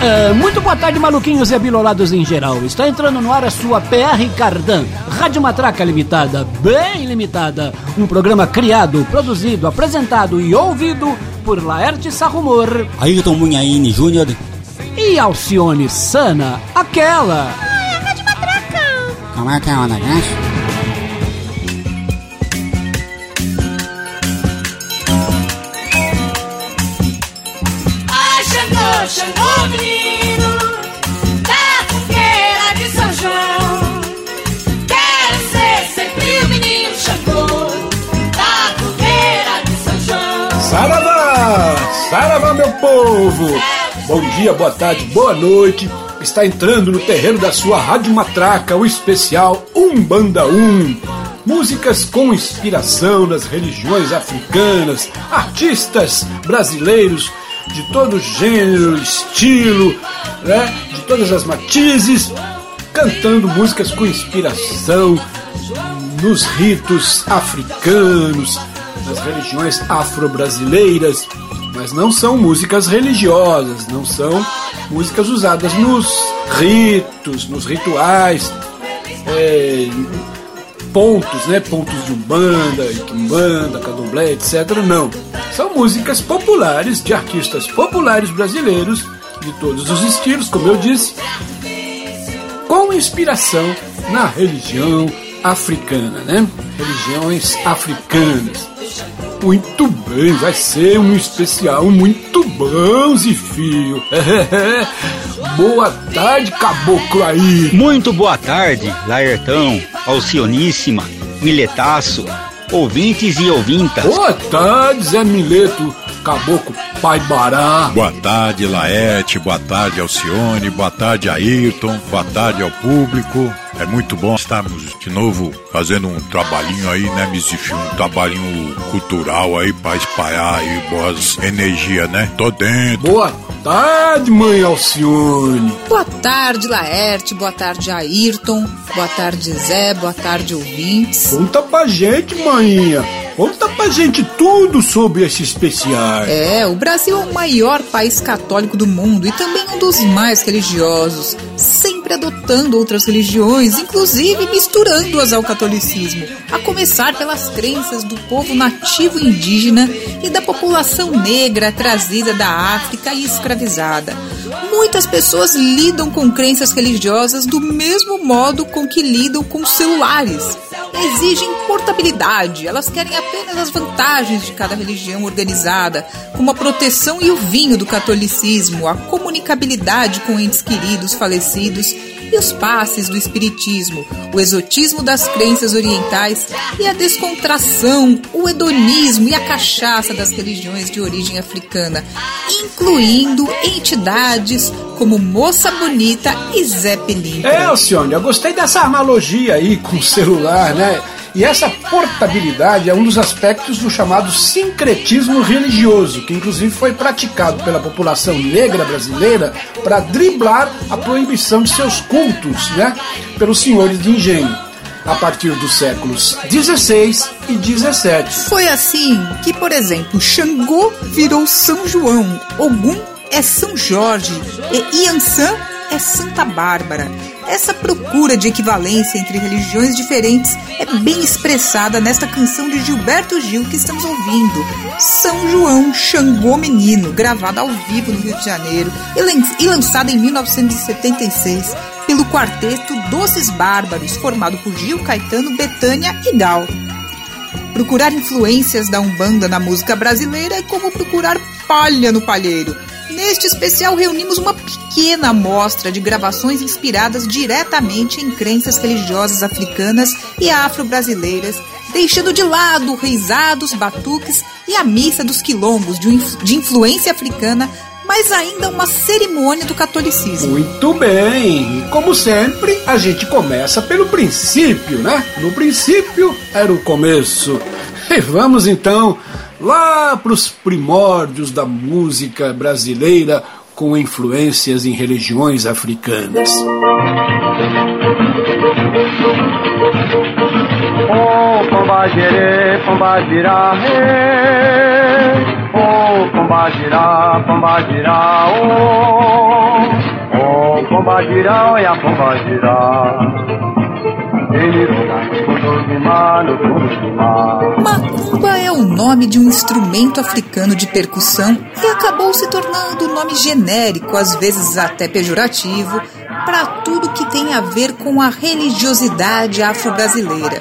[0.00, 2.56] Uh, muito boa tarde, maluquinhos e abilolados em geral.
[2.64, 7.70] Está entrando no ar a sua PR Cardan, Rádio Matraca Limitada, bem limitada.
[7.98, 14.28] Um programa criado, produzido, apresentado e ouvido por Laerte Sarrumor, Ayrton Munhaine Júnior
[14.96, 17.54] e Alcione Sana, aquela.
[17.60, 18.80] Ai, a Rádio Matraca!
[19.34, 20.49] Como é que é o negócio?
[43.40, 43.62] Povo!
[44.06, 45.88] Bom dia, boa tarde, boa noite.
[46.20, 51.00] Está entrando no terreno da sua Rádio Matraca, o especial Umbanda 1.
[51.46, 57.32] Músicas com inspiração nas religiões africanas, artistas brasileiros
[57.72, 59.98] de todo gênero, estilo,
[60.44, 60.74] né?
[60.94, 62.30] de todas as matizes,
[62.92, 65.18] cantando músicas com inspiração
[66.20, 68.60] nos ritos africanos,
[69.06, 71.26] nas religiões afro-brasileiras,
[71.80, 74.44] mas não são músicas religiosas, não são
[74.90, 76.14] músicas usadas nos
[76.58, 78.52] ritos, nos rituais,
[79.26, 79.88] é,
[80.92, 84.76] pontos, né, pontos de umbanda, quimbanda, candomblé, etc.
[84.86, 85.10] Não,
[85.56, 89.02] são músicas populares de artistas populares brasileiros
[89.40, 91.14] de todos os estilos, como eu disse,
[92.68, 93.74] com inspiração
[94.10, 95.10] na religião
[95.42, 96.46] africana, né?
[96.76, 98.69] Religiões africanas.
[99.42, 104.02] Muito bem, vai ser um especial muito bom, Zifio.
[105.56, 107.70] Boa tarde, caboclo aí.
[107.72, 111.02] Muito boa tarde, Laertão, Alcioníssima,
[111.42, 112.24] Miletaço,
[112.70, 114.04] ouvintes e ouvintas.
[114.04, 117.90] Boa tarde, Zé Mileto, caboclo Pai Bará.
[117.94, 119.38] Boa tarde, Laerte.
[119.38, 120.68] Boa tarde, Alcione.
[120.70, 121.98] Boa tarde, Ayrton.
[122.10, 123.50] Boa tarde ao público.
[123.80, 127.72] É muito bom estarmos de novo fazendo um trabalhinho aí, né, Mizif?
[127.72, 132.30] Um trabalhinho cultural aí pra espalhar aí boas energias, né?
[132.36, 133.10] Tô dentro.
[133.10, 133.32] Boa
[133.64, 135.72] tarde, mãe Alcione.
[135.88, 137.34] Boa tarde, Laerte.
[137.34, 138.66] Boa tarde, Ayrton.
[138.94, 139.94] Boa tarde, Zé.
[139.94, 141.30] Boa tarde, ouvintes.
[141.30, 143.02] Conta pra gente, maninha.
[143.36, 146.24] Conta pra gente tudo sobre esse especial.
[146.24, 150.42] É, o Brasil é o maior país católico do mundo e também um dos mais
[150.42, 158.54] religiosos, sempre adotando outras religiões, inclusive misturando-as ao catolicismo, a começar pelas crenças do povo
[158.54, 159.88] nativo indígena
[160.22, 164.14] e da população negra trazida da África e escravizada.
[164.70, 170.58] Muitas pessoas lidam com crenças religiosas do mesmo modo com que lidam com celulares.
[170.92, 176.02] Exigem portabilidade, elas querem apenas as vantagens de cada religião organizada,
[176.36, 181.94] como a proteção e o vinho do catolicismo, a comunicabilidade com entes queridos falecidos
[182.32, 186.48] e os passes do espiritismo, o exotismo das crenças orientais
[186.78, 192.04] e a descontração, o hedonismo e a cachaça das religiões de origem africana,
[192.64, 196.90] incluindo entidades como Moça Bonita e Zé.
[197.44, 201.00] É, Alcione, eu gostei dessa analogia aí com o celular, né?
[201.34, 207.62] E essa portabilidade é um dos aspectos do chamado sincretismo religioso, que inclusive foi praticado
[207.62, 209.52] pela população negra brasileira
[209.84, 212.96] para driblar a proibição de seus cultos, né,
[213.38, 214.56] pelos senhores de engenho,
[215.06, 218.48] a partir dos séculos 16 e 17.
[218.48, 224.32] Foi assim que, por exemplo, Xangô virou São João, Ogum é São Jorge
[224.72, 225.56] e Iansã
[225.90, 227.10] é Santa Bárbara.
[227.50, 233.64] Essa procura de equivalência entre religiões diferentes é bem expressada nesta canção de Gilberto Gil
[233.64, 234.64] que estamos ouvindo,
[235.00, 238.92] São João Xangô Menino, gravada ao vivo no Rio de Janeiro
[239.60, 241.74] e lançada em 1976
[242.06, 246.64] pelo quarteto Doces Bárbaros, formado por Gil, Caetano, Betânia e Gal.
[247.74, 251.36] Procurar influências da Umbanda na música brasileira é como procurar
[251.66, 252.76] palha no palheiro.
[253.10, 260.48] Neste especial reunimos uma pequena amostra de gravações inspiradas diretamente em crenças religiosas africanas e
[260.48, 261.56] afro-brasileiras,
[261.92, 267.68] deixando de lado risados, batuques e a missa dos quilombos de, influência africana,
[268.06, 270.52] mas ainda uma cerimônia do catolicismo.
[270.52, 271.88] Muito bem!
[271.90, 275.24] Como sempre, a gente começa pelo princípio, né?
[275.38, 277.60] No princípio era o começo.
[278.08, 279.18] E vamos então
[279.60, 283.42] lá para os primórdios da música brasileira
[283.74, 286.50] com influências em religiões africanas.
[291.12, 292.78] Oh, pomba girarê.
[300.42, 300.84] Oh,
[301.86, 303.69] a pomba gira.
[307.80, 313.14] Macumba é o nome de um instrumento africano de percussão e acabou se tornando um
[313.14, 316.00] nome genérico, às vezes até pejorativo,
[316.44, 320.60] para tudo que tem a ver com a religiosidade afro-brasileira.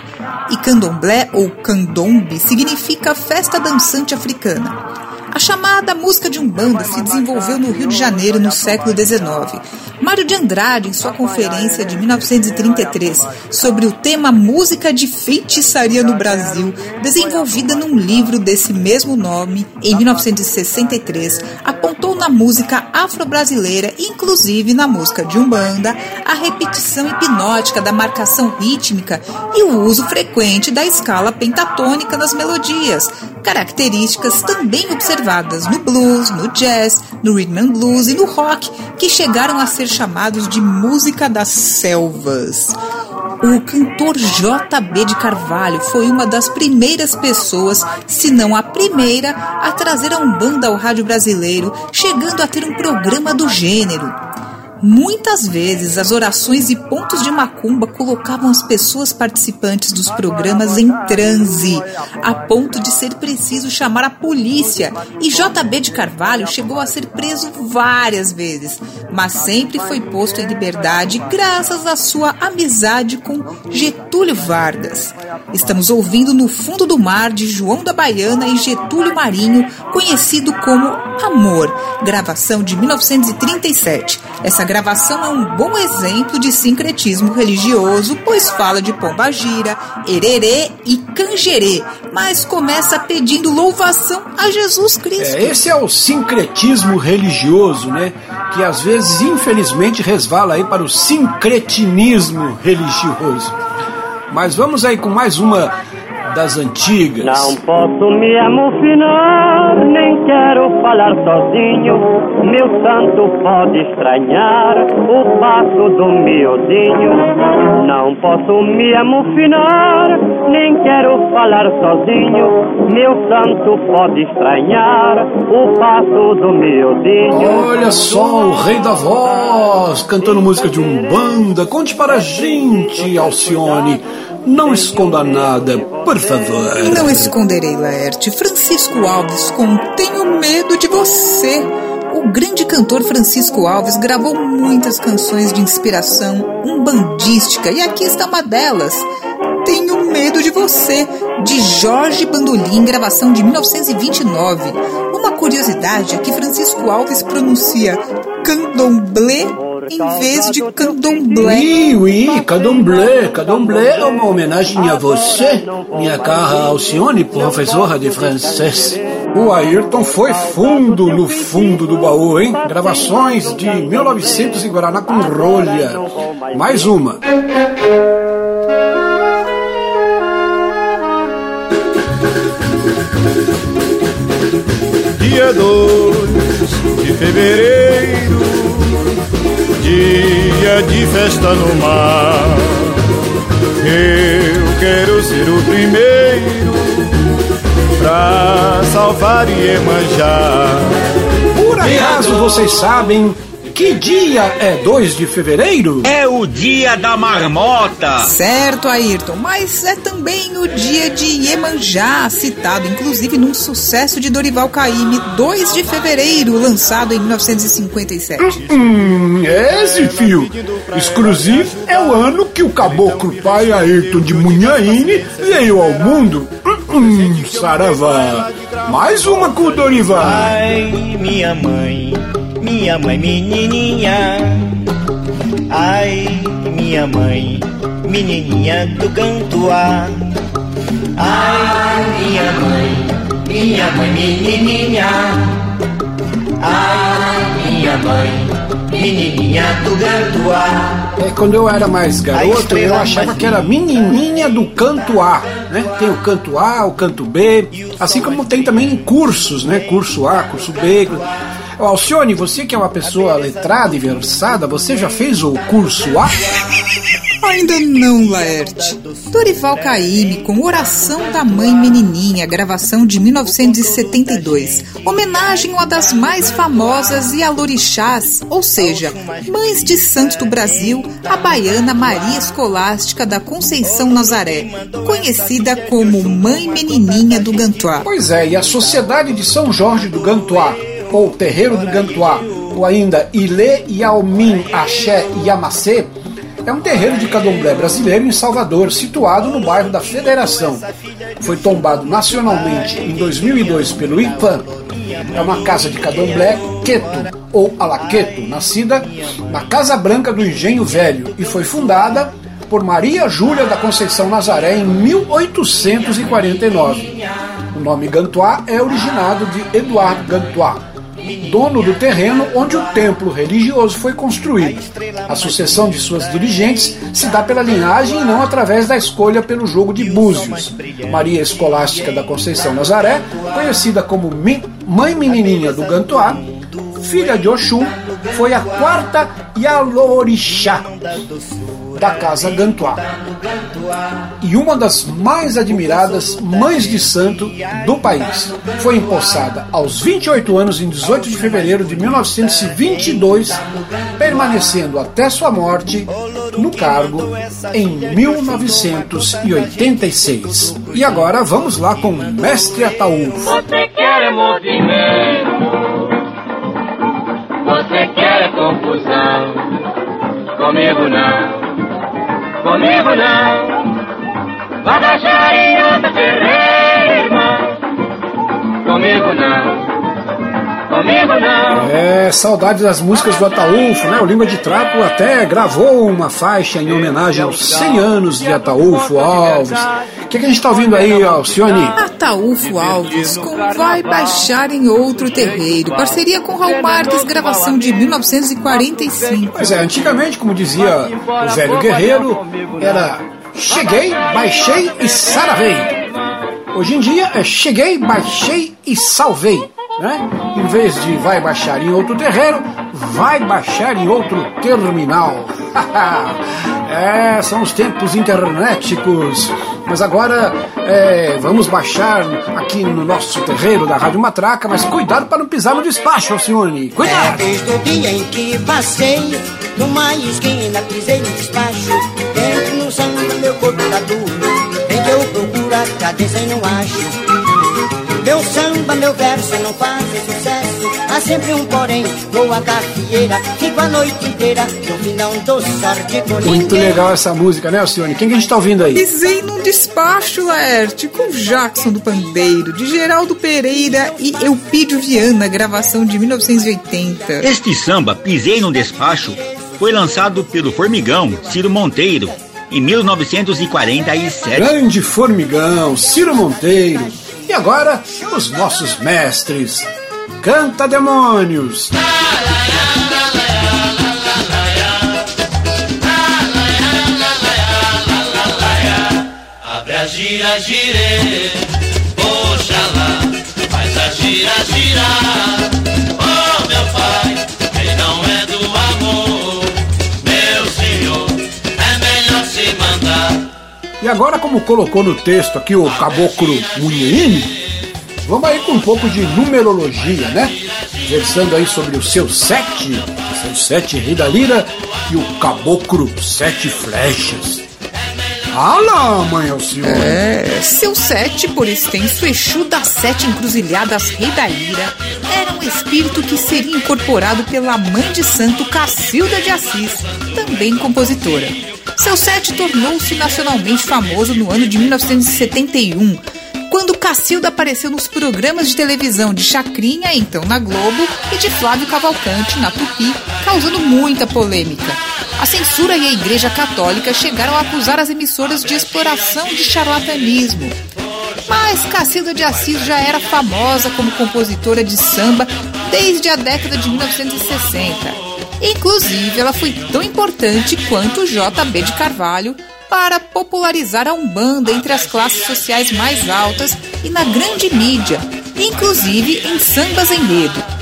[0.51, 5.09] E candomblé ou candombe significa festa dançante africana.
[5.33, 9.62] A chamada música de Umbanda se desenvolveu no Rio de Janeiro no século XIX.
[10.01, 16.16] Mário de Andrade, em sua conferência de 1933 sobre o tema Música de Feitiçaria no
[16.16, 16.74] Brasil,
[17.04, 25.25] desenvolvida num livro desse mesmo nome, em 1963, apontou na música afro-brasileira, inclusive na música
[25.25, 29.22] de Umbanda, a repetição hipnótica da marcação rítmica
[29.56, 33.07] e o uso frequente da escala pentatônica nas melodias,
[33.44, 39.10] características também observadas no blues, no jazz, no rhythm and blues e no rock, que
[39.10, 42.68] chegaram a ser chamados de música das selvas.
[43.41, 49.71] O cantor JB de Carvalho foi uma das primeiras pessoas, se não a primeira, a
[49.71, 54.13] trazer a Umbanda ao rádio brasileiro, chegando a ter um programa do gênero.
[54.81, 60.90] Muitas vezes, as orações e pontos de macumba colocavam as pessoas participantes dos programas em
[61.06, 61.81] transe,
[62.22, 64.94] a ponto de ser preciso chamar a polícia.
[65.22, 68.80] E JB de Carvalho chegou a ser preso várias vezes,
[69.12, 75.14] mas sempre foi posto em liberdade graças à sua amizade com Getúlio Vargas.
[75.54, 81.10] Estamos ouvindo No Fundo do Mar de João da Baiana e Getúlio Marinho, conhecido como
[81.24, 81.72] Amor,
[82.04, 84.20] gravação de 1937.
[84.44, 89.75] Essa gravação é um bom exemplo de sincretismo religioso, pois fala de pombagira,
[90.07, 91.81] ererê e canjerê,
[92.13, 95.38] mas começa pedindo louvação a Jesus Cristo.
[95.38, 98.13] É, esse é o sincretismo religioso, né?
[98.54, 103.51] Que às vezes, infelizmente, resvala aí para o sincretinismo religioso.
[104.31, 105.74] Mas vamos aí com mais uma
[106.36, 107.25] das antigas.
[107.25, 111.98] Não posso me amofinar, nem quero falar sozinho.
[112.44, 117.86] Meu santo pode estranhar o passo do miudinho.
[117.86, 120.07] Não posso me amofinar,
[120.50, 122.89] nem quero falar sozinho.
[122.94, 127.69] Meu santo pode estranhar o passo do miudinho.
[127.69, 131.66] Olha só o rei da voz cantando música de Umbanda.
[131.66, 134.01] Conte para a gente, Alcione.
[134.50, 136.74] Não esconda nada, por favor.
[136.96, 138.31] Não esconderei, Laerte.
[138.31, 139.54] Francisco Alves
[139.96, 141.62] Tenho Medo de Você.
[142.16, 148.42] O grande cantor Francisco Alves gravou muitas canções de inspiração umbandística e aqui está uma
[148.42, 148.96] delas.
[149.66, 151.07] Tenho Medo de Você,
[151.44, 154.63] de Jorge Bandolim, gravação de 1929.
[155.13, 157.95] Uma curiosidade é que Francisco Alves pronuncia
[158.44, 161.56] candomblé em vez de candomblé.
[161.56, 163.27] Oui, oui, candomblé.
[163.30, 165.63] Candomblé é uma homenagem a você,
[165.97, 169.00] minha cara Alcione, professora de francês.
[169.36, 172.53] O Ayrton foi fundo no fundo do baú, hein?
[172.68, 175.92] Gravações de 1900 em Guaraná com rolha.
[176.56, 177.19] Mais uma.
[185.19, 186.30] Dia 2
[187.06, 188.40] de fevereiro,
[189.81, 192.34] dia de festa no mar.
[193.86, 196.74] Eu quero ser o primeiro
[198.02, 200.80] pra salvar Iemanjá.
[201.56, 203.34] Por acaso vocês sabem
[203.80, 206.04] que dia é 2 de fevereiro?
[206.06, 208.26] É o dia da marmota.
[208.26, 214.68] Certo, Ayrton, mas é também o dia de Iemanjá, citado inclusive num sucesso de Dorival
[214.68, 218.68] Caymmi, 2 de fevereiro, lançado em 1957.
[218.69, 220.52] Hum, esse fio
[220.98, 226.45] exclusivo é o ano que o caboclo pai Ayrton de Munhaine veio ao mundo.
[226.66, 228.52] Hum, hum, saravá.
[228.90, 230.21] Mais uma com o Dorival.
[230.21, 232.14] Ai, minha mãe,
[232.61, 234.37] minha mãe menininha.
[235.69, 236.28] Ai,
[236.75, 237.59] minha mãe,
[238.07, 240.07] menininha do Cantuá.
[241.18, 243.07] Ai, minha mãe,
[243.47, 245.07] minha mãe menininha.
[246.61, 248.30] Ai, minha mãe,
[248.92, 251.13] menininha do Cantuá.
[251.25, 255.83] É, quando eu era mais garoto, eu achava que era menininha do canto A, né?
[255.99, 257.68] Tem o canto A, o canto B,
[257.99, 259.80] assim como tem também cursos, né?
[259.81, 261.09] Curso A, curso B.
[261.86, 266.30] Alcione, você que é uma pessoa letrada e versada, você já fez o curso A?
[267.50, 269.00] Ainda não, Laerte.
[269.31, 274.83] Dorival Caymmi com Oração da Mãe Menininha, gravação de 1972.
[275.06, 279.12] Homenagem a uma das mais famosas e alorixás, ou seja,
[279.50, 286.68] mães de santos do Brasil, a baiana Maria Escolástica da Conceição Nazaré, conhecida como Mãe
[286.68, 288.02] Menininha do Gantuá.
[288.04, 290.76] Pois é, e a Sociedade de São Jorge do Gantuá,
[291.11, 292.39] ou Terreiro do Gantuá,
[292.75, 296.06] ou ainda Ilê, Yalmin, Axé Yamacê,
[296.66, 300.80] é um terreiro de candomblé brasileiro em Salvador, situado no bairro da Federação.
[301.42, 304.61] Foi tombado nacionalmente em 2002 pelo IPAM.
[305.33, 309.04] É uma casa de candomblé queto ou alaqueto, nascida
[309.49, 312.31] na Casa Branca do Engenho Velho e foi fundada
[312.69, 317.23] por Maria Júlia da Conceição Nazaré em 1849.
[317.75, 320.78] O nome Gantuá é originado de Eduardo Gantuá,
[321.52, 324.81] dono do terreno onde o templo religioso foi construído.
[325.28, 329.68] A sucessão de suas dirigentes se dá pela linhagem e não através da escolha pelo
[329.68, 330.74] jogo de búzios.
[331.09, 333.21] Maria Escolástica da Conceição Nazaré,
[333.54, 334.30] conhecida como
[334.88, 336.38] Mãe Menininha do Gantuá,
[337.02, 337.86] filha de Oxum,
[338.36, 340.83] foi a quarta Yalorixá
[341.99, 342.95] da Casa Gantuá
[344.41, 347.51] e uma das mais admiradas mães de santo
[347.85, 348.53] do país.
[348.79, 353.51] Foi empossada aos 28 anos em 18 de fevereiro de 1922,
[354.18, 356.07] permanecendo até sua morte
[356.57, 357.37] no cargo
[357.73, 360.75] em 1986.
[360.94, 363.39] E agora vamos lá com Mestre Ataúfo.
[363.39, 366.07] Você quer movimento,
[367.65, 369.53] você quer confusão,
[370.57, 371.58] comigo não
[372.63, 374.83] comigo não.
[374.83, 375.54] Vai deixar
[376.11, 377.57] terreira, irmão.
[378.85, 379.98] Comigo não.
[380.99, 381.89] Comigo não.
[381.91, 384.19] É, saudades das músicas do Ataúfo, né?
[384.21, 389.18] O Língua de Trapo até gravou uma faixa em homenagem aos 100 anos de Ataúfo
[389.18, 389.79] Alves.
[390.23, 391.83] O que, que, a gente está ouvindo aí, Alcione?
[391.83, 399.53] Ataúfo Alves com Vai Baixar em Outro Terreiro, parceria com Raul Marques, gravação de 1945.
[399.56, 402.45] Pois é, antigamente, como dizia o velho guerreiro,
[402.81, 403.19] era
[403.53, 405.77] cheguei, baixei e saravei.
[406.75, 410.29] Hoje em dia é cheguei, baixei e salvei né?
[410.56, 412.61] Em vez de vai baixar em outro terreno,
[412.94, 415.45] vai baixar em outro terminal.
[416.89, 419.51] é, são os tempos internéticos.
[419.85, 422.21] Mas agora é, vamos baixar
[422.57, 426.89] aqui no nosso terreiro da Rádio Matraca, mas cuidado para não pisar no despacho, Alcione.
[426.89, 427.41] Cuidado!
[427.41, 429.39] É, desde o dia em que passei
[429.77, 431.89] numa esquina, pisei no despacho.
[432.35, 434.87] Dentro no sangue meu corpo tá duro.
[434.87, 437.19] Vem que eu procuro a cabeça e não acho.
[439.57, 440.91] Não fazem sucesso.
[441.09, 443.39] Há sempre um porém, boa gafieira.
[443.57, 446.89] Fico a noite inteira, no dou sorte com Muito ninguém.
[446.89, 448.15] legal essa música, né, Alcione?
[448.15, 448.94] Quem que a gente tá ouvindo aí?
[448.94, 456.06] Pisei num despacho, Laerte, com Jackson do Pandeiro, de Geraldo Pereira e Eupídio Viana, gravação
[456.06, 457.33] de 1980.
[457.45, 459.35] Este samba, Pisei num Despacho,
[459.77, 462.29] foi lançado pelo Formigão Ciro Monteiro
[462.71, 464.56] em 1947.
[464.56, 467.01] Grande Formigão, Ciro Monteiro.
[467.49, 469.83] E agora, os nossos mestres.
[470.44, 471.89] Canta Demônios!
[479.63, 481.51] Abre a gira, gire,
[482.18, 483.21] oxalá,
[483.71, 485.79] faz a gira, girar.
[494.01, 497.44] E agora, como colocou no texto aqui o caboclo Munheine,
[498.27, 500.49] vamos aí com um pouco de numerologia, né?
[501.09, 502.94] Versando aí sobre o seu sete,
[503.41, 504.65] seu sete rei da lira
[505.11, 507.69] e o caboclo sete flechas.
[508.53, 509.87] Fala, mãe Alcione!
[509.87, 514.93] É, seu sete, por extenso, Exu das sete encruzilhadas Rei da Ira,
[515.39, 519.91] era um espírito que seria incorporado pela mãe de santo Cacilda de Assis,
[520.36, 521.47] também compositora.
[521.97, 526.17] Seu sete tornou-se nacionalmente famoso no ano de 1971,
[526.69, 531.88] quando Cacilda apareceu nos programas de televisão de Chacrinha, então na Globo, e de Flávio
[531.88, 535.18] Cavalcante, na Tupi, causando muita polêmica.
[535.39, 540.69] A censura e a Igreja Católica chegaram a acusar as emissoras de exploração de charlatanismo.
[541.48, 545.48] Mas Cacilda de Assis já era famosa como compositora de samba
[545.89, 548.30] desde a década de 1960.
[548.62, 552.56] Inclusive, ela foi tão importante quanto JB de Carvalho
[552.89, 558.19] para popularizar a Umbanda entre as classes sociais mais altas e na grande mídia,
[558.58, 560.79] inclusive em sambas enredo.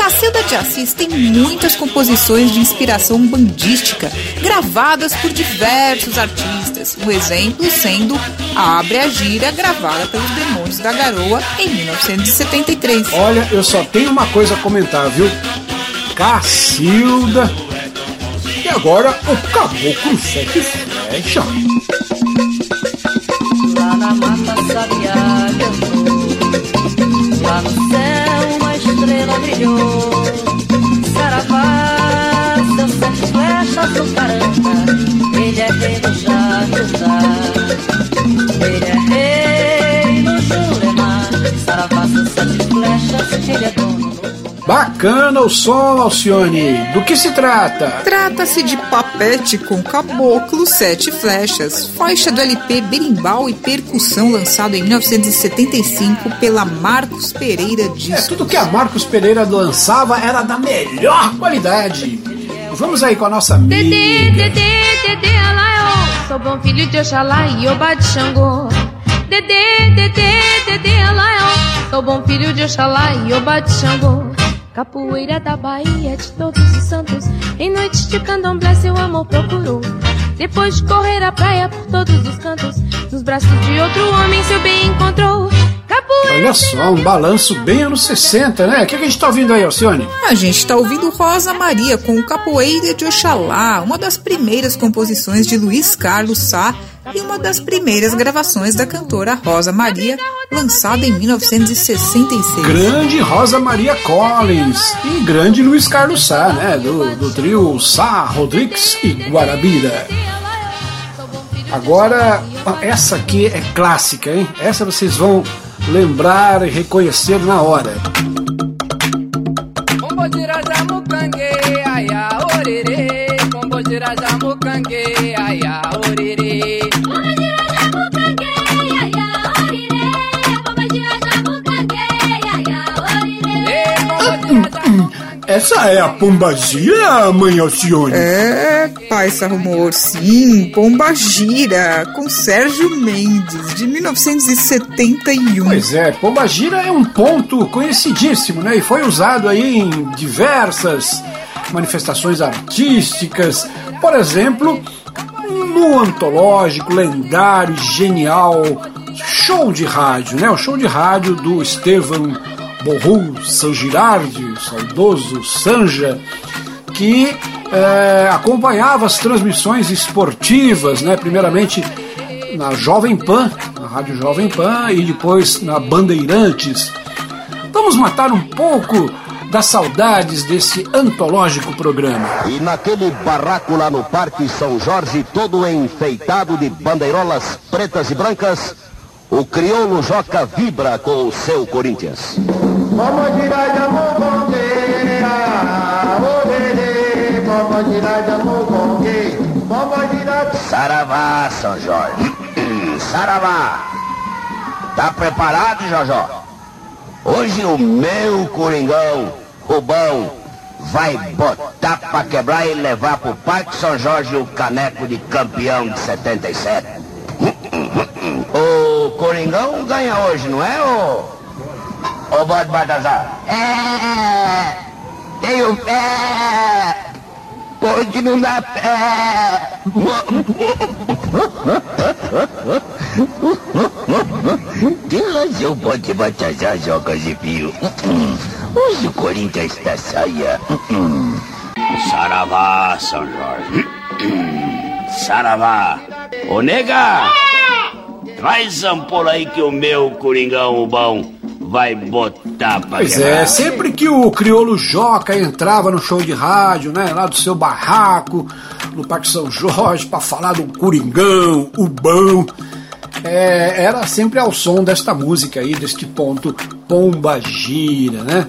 [0.00, 6.96] Cacilda de Assis tem muitas composições de inspiração bandística, gravadas por diversos artistas.
[7.04, 8.18] O exemplo sendo
[8.56, 13.12] Abre a Gira, gravada pelos Demônios da Garoa em 1973.
[13.12, 15.30] Olha, eu só tenho uma coisa a comentar, viu?
[16.14, 17.52] Cacilda.
[18.64, 21.42] E agora o Caboclo Sete Flecha.
[23.78, 28.39] Lá na mata sabiá que eu tô Lá no céu
[29.20, 30.10] estrela brilhou
[31.12, 37.59] Saravá, seu sete flechas do caramba Ele é rei do Jacuzá
[44.70, 46.92] Bacana o som, Alcione.
[46.92, 47.88] Do que se trata?
[48.04, 54.84] Trata-se de Papete com Caboclo Sete Flechas, faixa do LP Berimbau e Percussão lançado em
[54.84, 58.26] 1975 pela Marcos Pereira Discos.
[58.26, 62.22] É, tudo que a Marcos Pereira lançava era da melhor qualidade.
[62.72, 63.74] Vamos aí com a nossa amiga.
[63.74, 64.70] Dedê, Dedê,
[65.04, 68.68] Dedê, Alaiô, sou bom filho de Oxalá e Oba de Xangô.
[69.28, 74.29] Dedê, Dedê, Dedê, Alaiô, sou bom filho de Oxalá e Oba de Xangô.
[74.74, 77.24] Capoeira da Bahia de todos os santos.
[77.58, 79.80] Em noites de candomblé seu amor procurou.
[80.36, 82.80] Depois de correr a praia por todos os cantos
[83.12, 85.50] Nos braços de outro homem seu bem encontrou
[85.90, 88.84] Capoeira Olha só, um balanço bem anos 60, né?
[88.84, 90.08] O que a gente tá ouvindo aí, Alcione?
[90.28, 95.56] A gente tá ouvindo Rosa Maria com Capoeira de Oxalá, uma das primeiras composições de
[95.56, 96.72] Luiz Carlos Sá
[97.12, 100.16] e uma das primeiras gravações da cantora Rosa Maria,
[100.52, 102.66] lançada em 1966.
[102.66, 106.78] Grande Rosa Maria Collins e grande Luiz Carlos Sá, né?
[106.78, 110.06] Do, do trio Sá, Rodrigues e Guarabira.
[111.72, 112.44] Agora,
[112.80, 114.46] essa aqui é clássica, hein?
[114.60, 115.42] Essa vocês vão
[115.88, 117.94] lembrar e reconhecer na hora.
[135.50, 138.14] Essa é a pombagira, mãe Alcione?
[138.14, 145.64] É, pai Sarrumor, sim, Pombagira, com Sérgio Mendes, de 1971.
[145.64, 148.76] Pois é, pombagira é um ponto conhecidíssimo, né?
[148.76, 151.20] E foi usado aí em diversas
[151.72, 153.68] manifestações artísticas,
[154.00, 154.80] por exemplo,
[155.48, 158.62] no antológico, lendário, genial
[159.16, 160.48] show de rádio, né?
[160.48, 162.38] O show de rádio do Estevam
[162.82, 166.18] Borru Sangirardi, saudoso Sanja,
[166.94, 167.36] que
[167.72, 171.16] é, acompanhava as transmissões esportivas, né?
[171.16, 171.82] Primeiramente
[172.56, 176.92] na Jovem Pan, na Rádio Jovem Pan e depois na Bandeirantes.
[177.72, 179.10] Vamos matar um pouco
[179.50, 182.28] das saudades desse antológico programa.
[182.46, 188.76] E naquele barraco lá no Parque São Jorge, todo enfeitado de bandeirolas pretas e brancas,
[189.30, 192.36] o crioulo Joca vibra com o seu Corinthians.
[192.38, 194.50] Vamos tirar de amor com
[197.46, 199.00] Vamos tirar de amor com
[199.66, 202.34] Vamos tirar Saravá, São Jorge.
[202.98, 203.90] Saravá.
[204.96, 206.44] Tá preparado, Jojó?
[207.24, 210.30] Hoje o meu Coringão, Rubão,
[210.90, 215.98] vai botar pra quebrar e levar pro Parque São Jorge o caneco de campeão de
[215.98, 216.86] 77.
[219.00, 221.24] O Coringão ganha hoje, não é, ô?
[222.38, 223.40] Ô Bode Baltazar?
[223.46, 224.76] É,
[225.40, 226.96] tenho fé,
[227.80, 229.80] pode não dar pé.
[235.08, 237.72] Que razão pode Baltazar joga de fio?
[238.74, 240.60] Hoje o Corinthians está saia.
[242.10, 243.88] Saravá, São Jorge.
[245.26, 245.98] Saravá.
[246.50, 247.49] Ô nega!
[248.40, 253.28] Traz ampola aí que o meu Coringão, o bom, vai botar pra Pois quebrar.
[253.30, 257.54] é, sempre que o crioulo Joca entrava no show de rádio, né, lá do seu
[257.54, 258.46] barraco,
[258.94, 262.46] no Parque São Jorge, para falar do Coringão, o bom,
[263.22, 266.54] é, era sempre ao som desta música aí, deste ponto
[266.88, 268.46] Pomba Gira, né?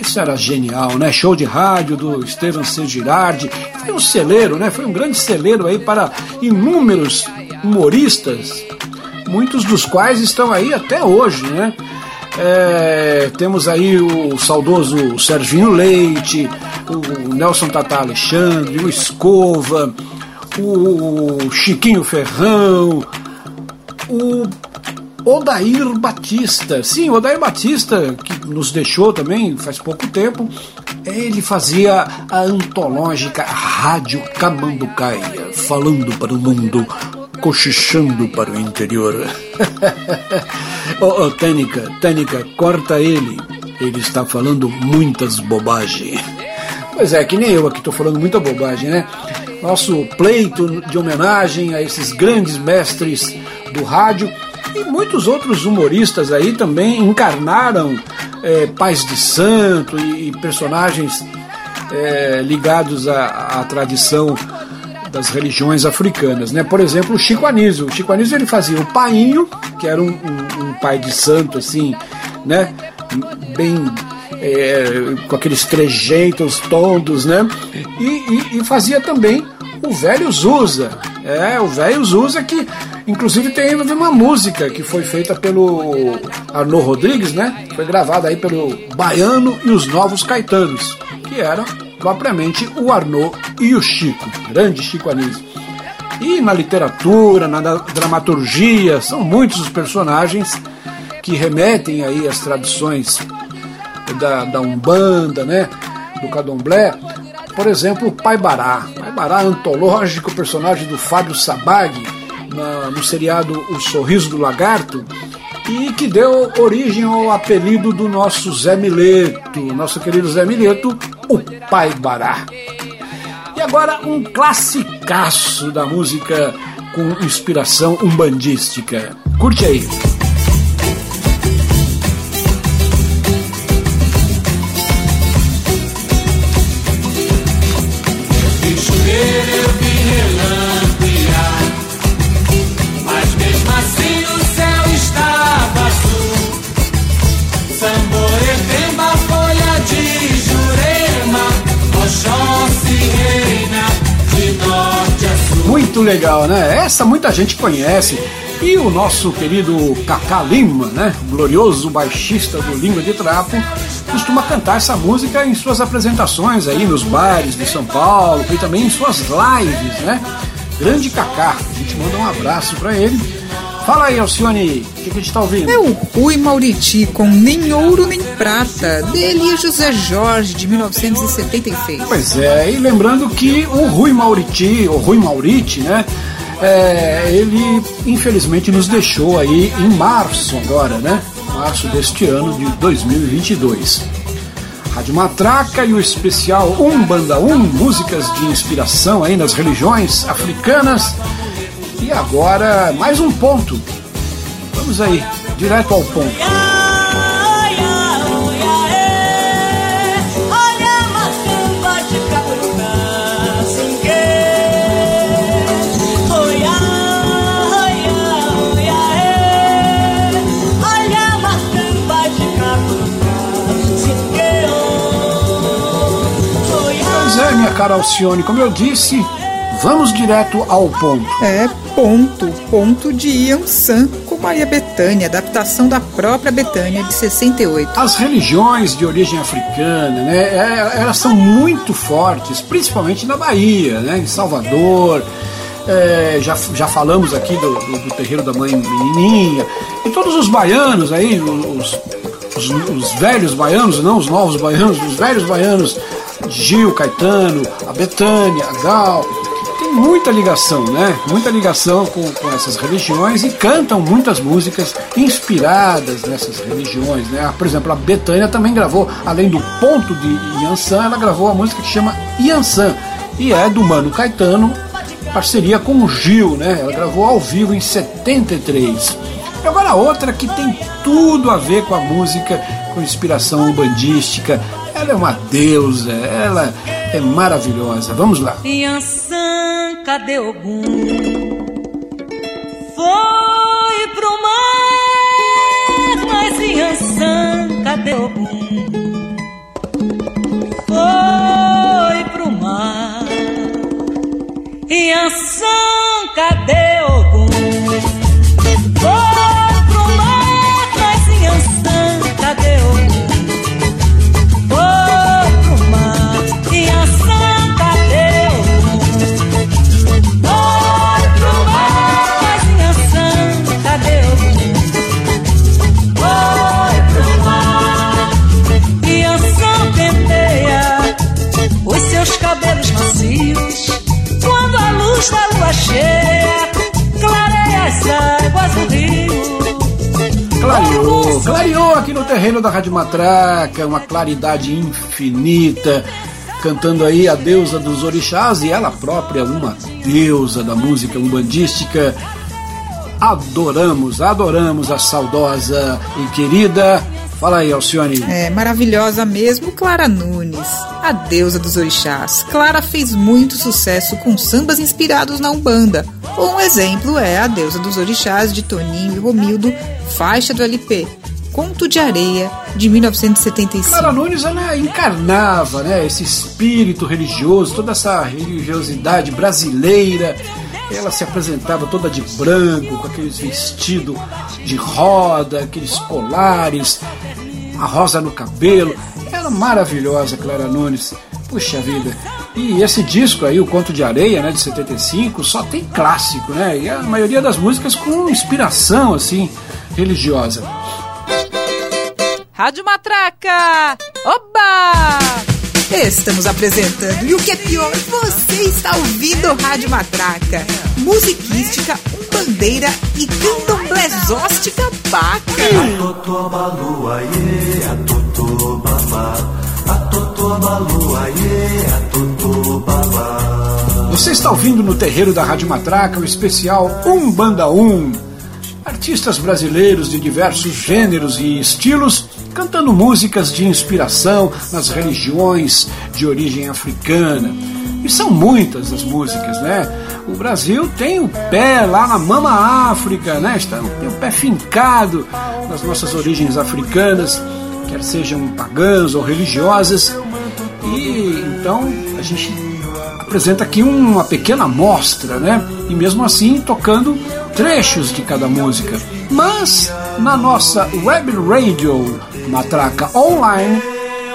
[0.00, 1.12] Isso era genial, né?
[1.12, 2.86] Show de rádio do Estevam C.
[2.86, 3.50] Girardi.
[3.84, 4.70] Foi um celeiro, né?
[4.70, 7.26] Foi um grande celeiro aí para inúmeros
[7.64, 8.64] humoristas,
[9.28, 11.72] muitos dos quais estão aí até hoje, né?
[12.40, 16.48] É, temos aí o saudoso Serginho Leite,
[16.88, 19.92] o Nelson Tata Alexandre, o Escova,
[20.58, 23.04] o Chiquinho Ferrão,
[24.08, 24.44] o
[25.24, 26.82] Odair Batista.
[26.82, 30.48] Sim, Odair Batista, que nos deixou também faz pouco tempo,
[31.04, 36.86] ele fazia a antológica Rádio Camanducaia, falando para o mundo,
[37.40, 39.14] cochichando para o interior.
[41.00, 43.36] Oh, oh, Tênica, corta ele.
[43.80, 46.18] Ele está falando muitas bobagens.
[46.94, 49.06] Pois é, que nem eu aqui estou falando muita bobagem, né?
[49.62, 53.36] Nosso pleito de homenagem a esses grandes mestres
[53.72, 54.28] do rádio
[54.74, 57.96] e muitos outros humoristas aí também encarnaram
[58.42, 61.24] é, pais de santo e, e personagens
[61.92, 64.36] é, ligados à, à, tradição
[65.10, 66.62] das religiões africanas, né?
[66.62, 67.86] Por exemplo, o Chico Anísio.
[67.86, 71.58] O Chico Anísio ele fazia o painho, que era um, um, um pai de santo
[71.58, 71.94] assim,
[72.44, 72.72] né?
[73.56, 73.76] Bem
[74.40, 77.46] é, com aqueles trejeitos tondos, né?
[78.00, 79.44] E, e, e, fazia também
[79.82, 80.90] o velho Zusa.
[81.24, 82.66] É, o velho Zusa que,
[83.08, 86.20] inclusive, tem uma música que foi feita pelo
[86.52, 87.66] Arnaud Rodrigues, né?
[87.74, 90.96] Foi gravada aí pelo Baiano e os Novos Caetanos,
[91.28, 91.64] que era
[91.98, 95.44] propriamente o Arnaud e o Chico, grande Chico Anísio.
[96.20, 100.60] E na literatura, na dramaturgia, são muitos os personagens
[101.22, 103.18] que remetem aí às tradições
[104.18, 105.68] da, da Umbanda, né?
[106.20, 106.92] Do Cadomblé.
[107.54, 108.86] Por exemplo, o Pai Bará.
[108.98, 111.92] Pai Bará, antológico, personagem do Fábio Sabag,
[112.54, 115.04] na, no seriado O Sorriso do Lagarto,
[115.68, 121.38] e que deu origem ao apelido do nosso Zé Mileto, nosso querido Zé Mileto, o
[121.68, 122.46] Pai Bará.
[123.56, 126.54] E agora um classicaço da música
[126.94, 129.16] com inspiração umbandística.
[129.38, 130.17] Curte aí.
[155.98, 156.76] Muito legal, né?
[156.84, 158.18] Essa muita gente conhece.
[158.60, 161.14] E o nosso querido Cacá Lima, né?
[161.28, 163.56] Glorioso baixista do Língua de Trapo,
[164.10, 168.86] costuma cantar essa música em suas apresentações aí nos bares de São Paulo e também
[168.86, 170.20] em suas lives, né?
[170.78, 173.37] Grande Cacá, a gente manda um abraço para ele
[173.88, 175.70] Fala aí, Alcione, o que, que, a gente tá ouvindo?
[175.70, 182.02] É o Rui Mauriti com Nem Ouro Nem Prata, dele e José Jorge, de 1976.
[182.06, 186.04] Pois é, e lembrando que o Rui Mauriti, o Rui Mauriti, né?
[186.60, 191.22] É, ele infelizmente nos deixou aí em março agora, né?
[191.54, 194.02] Março deste ano de 2022.
[194.94, 201.14] Rádio Matraca e o especial Um Banda Um, músicas de inspiração aí nas religiões africanas
[202.00, 203.80] e agora, mais um ponto.
[204.74, 205.24] Vamos aí,
[205.56, 206.28] direto ao ponto.
[227.28, 229.22] Pois é, minha cara Alcione, como eu disse,
[229.82, 231.26] vamos direto ao ponto.
[231.42, 237.98] É, Ponto, ponto de Ian San com Maria Bethânia, adaptação da própria Bethânia de 68.
[237.98, 244.18] As religiões de origem africana, né, é, elas são muito fortes, principalmente na Bahia, né,
[244.18, 245.24] em Salvador.
[245.88, 249.66] É, já, já falamos aqui do, do, do, terreiro da mãe menininha
[250.04, 251.98] e todos os baianos aí, os,
[252.54, 255.98] os, os velhos baianos, não os novos baianos, os velhos baianos,
[256.48, 259.24] Gil, Caetano, a Betânia, a Gal,
[259.78, 261.16] tem muita ligação, né?
[261.28, 267.52] Muita ligação com, com essas religiões e cantam muitas músicas inspiradas nessas religiões, né?
[267.56, 271.80] Por exemplo, a Betânia também gravou, além do ponto de Yansan, ela gravou a música
[271.80, 272.94] que chama Yansan
[273.38, 274.72] e é do Mano Caetano,
[275.32, 276.78] parceria com o Gil, né?
[276.80, 279.16] Ela gravou ao vivo em 73.
[279.62, 282.60] E agora outra que tem tudo a ver com a música,
[282.94, 284.60] com inspiração bandística.
[284.94, 286.74] Ela é uma deusa, ela
[287.12, 288.12] é maravilhosa.
[288.14, 288.56] Vamos lá.
[288.64, 289.67] Yansan,
[290.08, 290.80] cadê Ogum?
[292.96, 298.48] Foi pro mar, mas Yansan, cadê Ogum?
[300.86, 303.26] Foi pro mar.
[304.88, 306.87] Yansan, cadê
[335.68, 336.70] lua cheia
[337.20, 339.38] clareia as águas do rio.
[340.60, 346.04] Clareou, clareou aqui no terreno da Rádio Matraca, uma claridade infinita,
[346.62, 352.14] cantando aí a deusa dos orixás e ela própria, uma deusa da música umbandística.
[353.20, 357.02] Adoramos, adoramos a saudosa e querida.
[357.38, 358.20] Fala aí, Alcione.
[358.28, 360.68] É maravilhosa mesmo, Clara Nunes,
[361.02, 362.42] a deusa dos orixás.
[362.50, 366.04] Clara fez muito sucesso com sambas inspirados na Umbanda.
[366.36, 369.72] Um exemplo é a deusa dos orixás de Toninho e Romildo,
[370.16, 371.06] faixa do LP.
[371.52, 373.88] Conto de Areia, de 1975.
[373.88, 380.36] Clara Nunes ela encarnava né, esse espírito religioso, toda essa religiosidade brasileira.
[380.90, 384.16] Ela se apresentava toda de branco, com aqueles vestidos
[384.64, 387.00] de roda, aqueles colares,
[387.78, 388.96] a rosa no cabelo.
[389.30, 391.14] Era maravilhosa, Clara Nunes.
[391.48, 392.14] Puxa vida.
[392.54, 396.78] E esse disco aí, o Conto de Areia, né, de 75, só tem clássico, né?
[396.78, 399.50] E a maioria das músicas com inspiração, assim,
[399.96, 400.62] religiosa.
[402.52, 403.96] Rádio Matraca!
[404.26, 405.47] Oba!
[405.90, 407.24] Estamos apresentando.
[407.24, 410.66] E o que é pior, você está ouvindo Rádio Matraca.
[410.98, 415.52] Musiquística, umbandeira e candomblezóstica paca.
[424.10, 428.12] Você está ouvindo no terreiro da Rádio Matraca o especial Um Banda Um.
[428.84, 432.26] Artistas brasileiros de diversos gêneros e estilos
[432.58, 437.54] cantando músicas de inspiração nas religiões de origem africana.
[438.02, 439.88] E são muitas as músicas, né?
[440.26, 442.50] O Brasil tem o pé lá na mama
[442.90, 443.56] África, né?
[444.00, 445.24] Tem o pé fincado
[445.70, 447.40] nas nossas origens africanas,
[447.88, 450.16] quer sejam pagãs ou religiosas.
[450.82, 452.52] E então a gente
[453.20, 455.64] apresenta aqui uma pequena amostra, né?
[455.88, 457.16] E mesmo assim tocando
[457.54, 459.00] trechos de cada música.
[459.30, 462.18] Mas na nossa web radio
[462.48, 463.82] Matraca Online,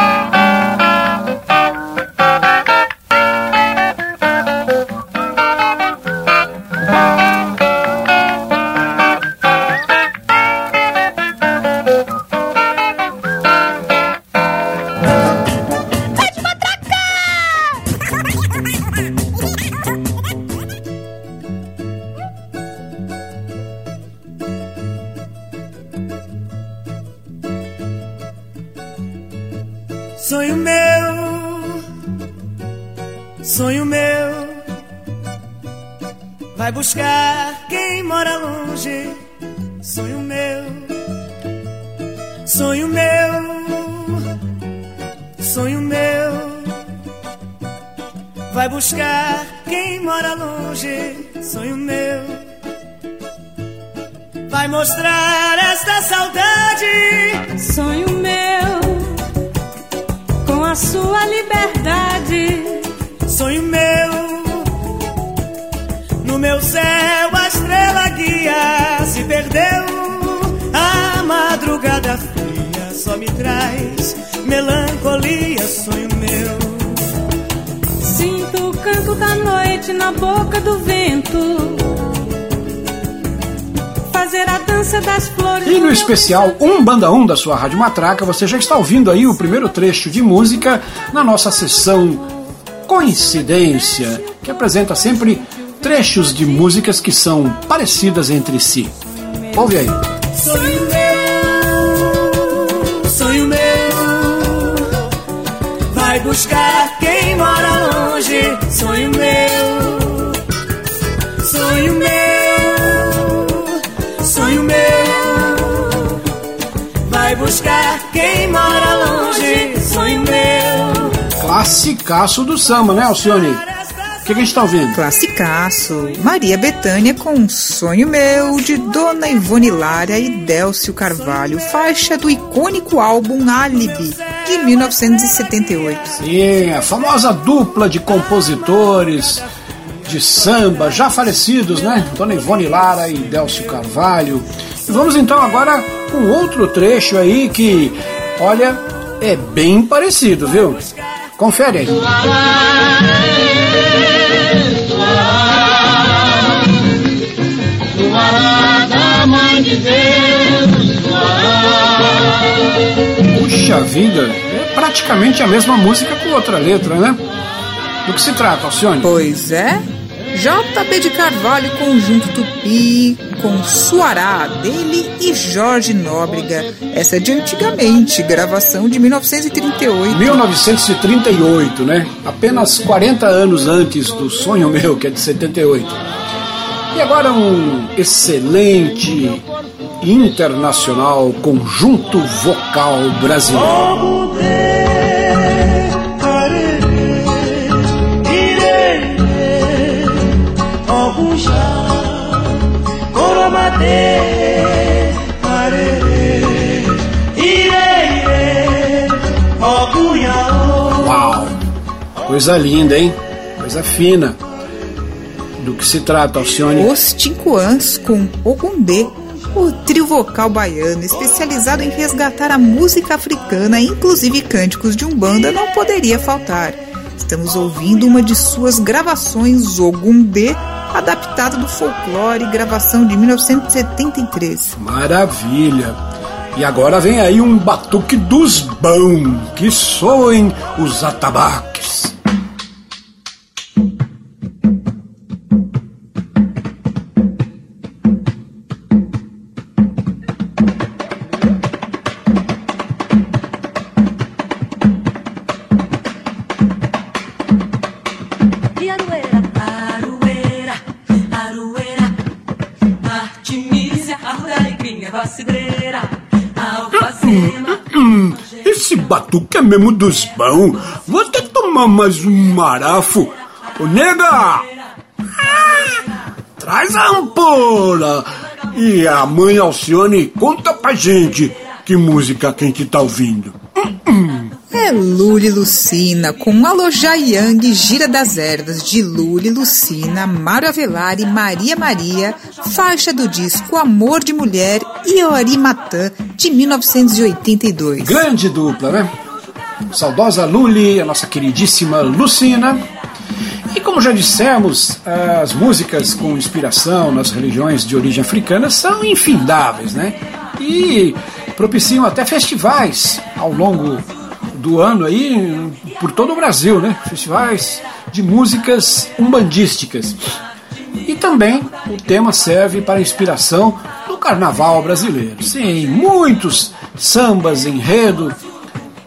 [79.21, 81.37] Da noite na boca do vento.
[84.11, 85.67] Fazer a dança das flores.
[85.67, 89.27] E no especial Um Banda 1 da sua Rádio Matraca, você já está ouvindo aí
[89.27, 90.81] o primeiro trecho de música
[91.13, 92.19] na nossa sessão
[92.87, 95.39] Coincidência, que apresenta sempre
[95.81, 98.89] trechos de músicas que são parecidas entre si.
[99.55, 99.87] Ouve aí.
[100.35, 100.81] Sonho
[103.03, 103.59] meu, sonho meu,
[105.93, 106.80] vai buscar.
[108.81, 110.31] Sonho meu,
[111.45, 113.45] sonho meu,
[114.25, 116.21] sonho meu,
[117.09, 119.79] vai buscar quem mora longe.
[119.81, 121.41] Sonho meu.
[121.41, 123.55] Classicaço do samba, né, Alcione?
[124.21, 124.93] O que, que a gente está ouvindo?
[124.93, 126.09] Classicaço.
[126.23, 132.29] Maria Bethânia com um Sonho Meu, de Dona Ivone Lara e Délcio Carvalho, faixa do
[132.29, 134.15] icônico álbum Alibi,
[134.45, 136.07] de 1978.
[136.07, 139.41] Sim, a famosa dupla de compositores
[140.07, 142.05] de samba, já falecidos, né?
[142.15, 144.43] Dona Ivone Lara e Délcio Carvalho.
[144.87, 147.91] E vamos então agora com outro trecho aí que,
[148.39, 148.77] olha,
[149.19, 150.77] é bem parecido, viu?
[151.37, 151.87] Confere aí.
[159.61, 161.01] Mãe de Deus,
[163.39, 167.15] Puxa vida, é praticamente a mesma música com outra letra, né?
[168.07, 169.01] Do que se trata, Alcione?
[169.01, 169.81] Pois é.
[170.33, 176.73] JB de Carvalho, Conjunto Tupi, com Suará, dele e Jorge Nóbrega.
[176.95, 180.17] Essa é de antigamente, gravação de 1938.
[180.17, 182.07] 1938, né?
[182.25, 185.85] Apenas 40 anos antes do Sonho Meu, que é de 78.
[186.95, 189.41] E agora um excelente
[190.03, 194.31] internacional conjunto vocal brasileiro.
[211.05, 211.47] Uau!
[212.27, 213.13] Coisa linda, hein?
[213.59, 214.35] Coisa fina.
[215.63, 216.85] Do que se trata, Alcione?
[216.85, 219.07] Os Tincoãs com Ogundê,
[219.55, 225.67] o trio vocal baiano especializado em resgatar a música africana, inclusive cânticos de umbanda, não
[225.71, 226.73] poderia faltar.
[227.15, 230.55] Estamos ouvindo uma de suas gravações, Ogundê,
[230.93, 234.77] adaptada do folclore, gravação de 1973.
[234.79, 235.95] Maravilha!
[236.57, 242.13] E agora vem aí um batuque dos bão, que soem os atabaques.
[269.31, 270.77] Batuque é mesmo dos bão.
[271.07, 273.31] Vou até tomar mais um marafo.
[273.79, 274.25] Ô nega!
[274.29, 274.61] Ah,
[276.59, 278.25] Traz a ampola!
[278.75, 281.51] E a mãe Alcione conta pra gente
[281.85, 283.53] que música que a gente tá ouvindo.
[284.83, 291.25] É Luli Lucina, com Alojá Yang, Gira das Ervas, de Luli Lucina, Mário Avelar e
[291.25, 292.33] Maria Maria,
[292.71, 298.01] faixa do disco Amor de Mulher e Ori Matã, de 1982.
[298.01, 299.11] Grande dupla, né?
[299.93, 302.75] Saudosa Luli, a nossa queridíssima Lucina.
[303.75, 304.99] E como já dissemos,
[305.43, 310.15] as músicas com inspiração nas religiões de origem africana são infindáveis, né?
[310.59, 311.15] E
[311.55, 314.01] propiciam até festivais ao longo
[314.61, 316.95] do ano aí por todo o Brasil, né?
[317.09, 317.81] Festivais
[318.11, 320.15] de músicas umbandísticas.
[320.93, 325.41] E também o tema serve para inspiração do carnaval brasileiro.
[325.41, 328.33] Sim, muitos sambas enredo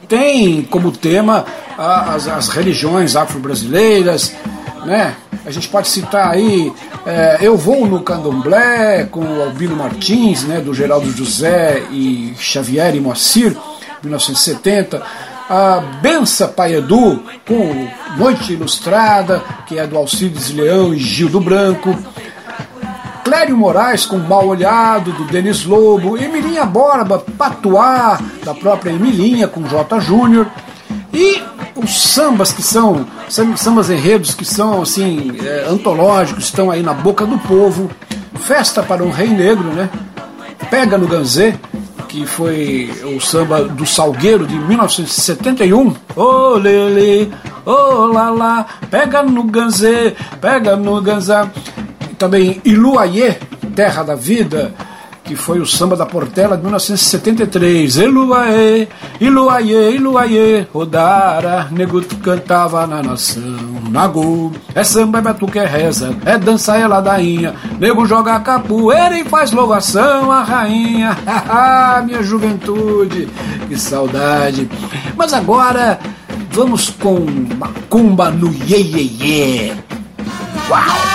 [0.09, 1.45] têm como tema
[1.77, 4.35] as, as religiões afro-brasileiras,
[4.85, 5.17] né?
[5.47, 6.73] A gente pode citar aí
[7.05, 12.95] é, Eu Vou no Candomblé, com o Albino Martins, né, do Geraldo José e Xavier
[12.97, 13.55] e Moacir,
[14.03, 15.03] 1970.
[15.49, 21.95] A Bença Paedu, com Noite Ilustrada, que é do Alcides Leão e Gil do Branco.
[23.25, 29.63] Clério Moraes com Mal Olhado, do Denis Lobo, Emilinha Borba, Patuá, da própria Emilinha, com
[29.67, 29.99] J.
[30.01, 30.47] Júnior,
[31.13, 31.43] e
[31.75, 36.93] os sambas que são, sam- sambas enredos que são assim, é, antológicos, estão aí na
[36.93, 37.91] boca do povo,
[38.37, 39.89] Festa para um Rei Negro, né?
[40.69, 41.55] Pega no Ganzê,
[42.15, 45.97] que foi o samba do Salgueiro de 1971.
[46.15, 47.33] Ô Lele,
[47.67, 51.51] ô Lala, pega no Ganzê, pega no Ganzá.
[52.17, 53.35] Também Iluaiê,
[53.75, 54.73] Terra da Vida,
[55.25, 57.97] que foi o samba da Portela de 1973.
[57.97, 58.87] Eluaê,
[59.19, 63.43] Iluaê, Iluaê, Rodara, nego cantava na nação,
[63.91, 69.25] Nago, é samba, é batuque, é reza, é dança, é ladainha, nego joga capoeira e
[69.25, 71.17] faz louvação a rainha,
[72.05, 73.29] minha juventude,
[73.67, 74.69] que saudade.
[75.17, 75.99] Mas agora
[76.51, 77.27] vamos com
[77.59, 79.73] Macumba no Iê Iê Iê.
[80.69, 81.14] Uau!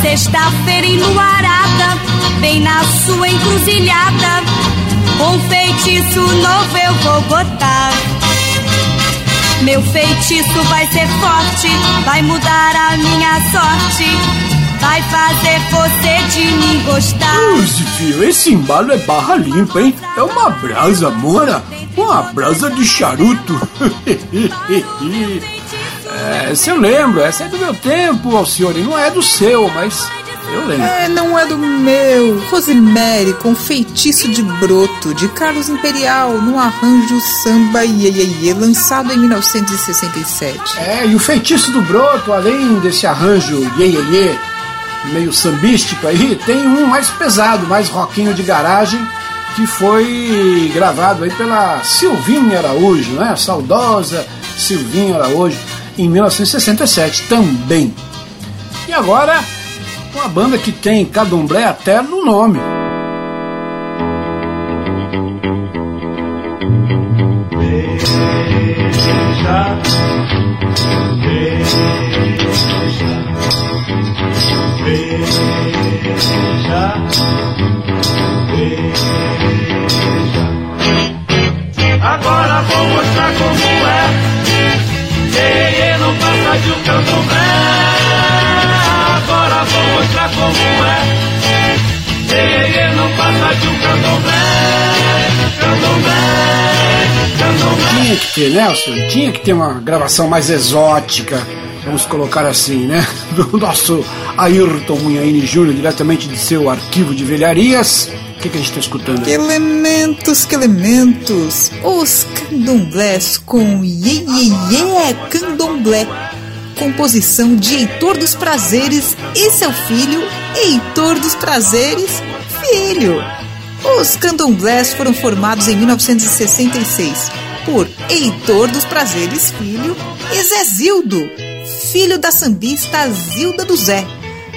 [0.00, 2.00] Sexta-feira enluarada,
[2.40, 4.42] bem na sua encruzilhada,
[5.20, 7.90] um feitiço novo eu vou botar.
[9.60, 11.68] Meu feitiço vai ser forte,
[12.06, 14.06] vai mudar a minha sorte,
[14.80, 17.36] vai fazer você de mim gostar.
[17.98, 19.94] Filho, esse embalo é barra limpa, hein?
[20.16, 21.62] É uma brasa, mora,
[21.94, 23.60] uma brasa de charuto.
[26.20, 30.06] É, se eu lembro, essa é do meu tempo, Alcione, não é do seu, mas
[30.52, 30.84] eu lembro.
[30.84, 32.38] É, não é do meu.
[32.50, 40.78] Rosemary com Feitiço de Broto, de Carlos Imperial, no arranjo samba Iê, lançado em 1967.
[40.78, 44.36] É, e o Feitiço do Broto, além desse arranjo Iê,
[45.12, 49.00] meio sambístico aí, tem um mais pesado, mais rockinho de garagem,
[49.54, 53.30] que foi gravado aí pela Silvinha Araújo, né?
[53.30, 55.58] A saudosa Silvinha Araújo
[55.98, 57.94] em 1967 também.
[58.88, 59.42] E agora,
[60.14, 62.58] uma banda que tem Cadomblé até no nome.
[82.02, 84.29] Agora vou mostrar como é.
[86.84, 87.36] Candomblé.
[89.16, 91.20] Agora vou mostrar como é.
[92.32, 94.50] Ei, não passa de um candomblé.
[95.60, 97.08] Candomblé,
[97.38, 98.02] candomblé.
[98.02, 101.44] Tinha que ter, Nelson, tinha que ter uma gravação mais exótica,
[101.84, 103.04] vamos colocar assim, né?
[103.34, 104.04] Do nosso
[104.36, 108.08] Ayrton Munhaine Júnior, diretamente de seu arquivo de velharias.
[108.36, 109.22] O que, que a gente está escutando?
[109.22, 111.70] Que elementos, que elementos!
[111.84, 116.06] Os candomblés com Iê Iê Iê Candomblé.
[116.80, 120.22] Composição de Heitor dos Prazeres e seu filho,
[120.56, 122.10] Heitor dos Prazeres,
[122.58, 123.22] filho.
[124.00, 127.30] Os candomblés foram formados em 1966
[127.66, 129.94] por Heitor dos Prazeres Filho
[130.32, 131.20] e Zezildo,
[131.92, 134.02] filho da sambista Zilda do Zé.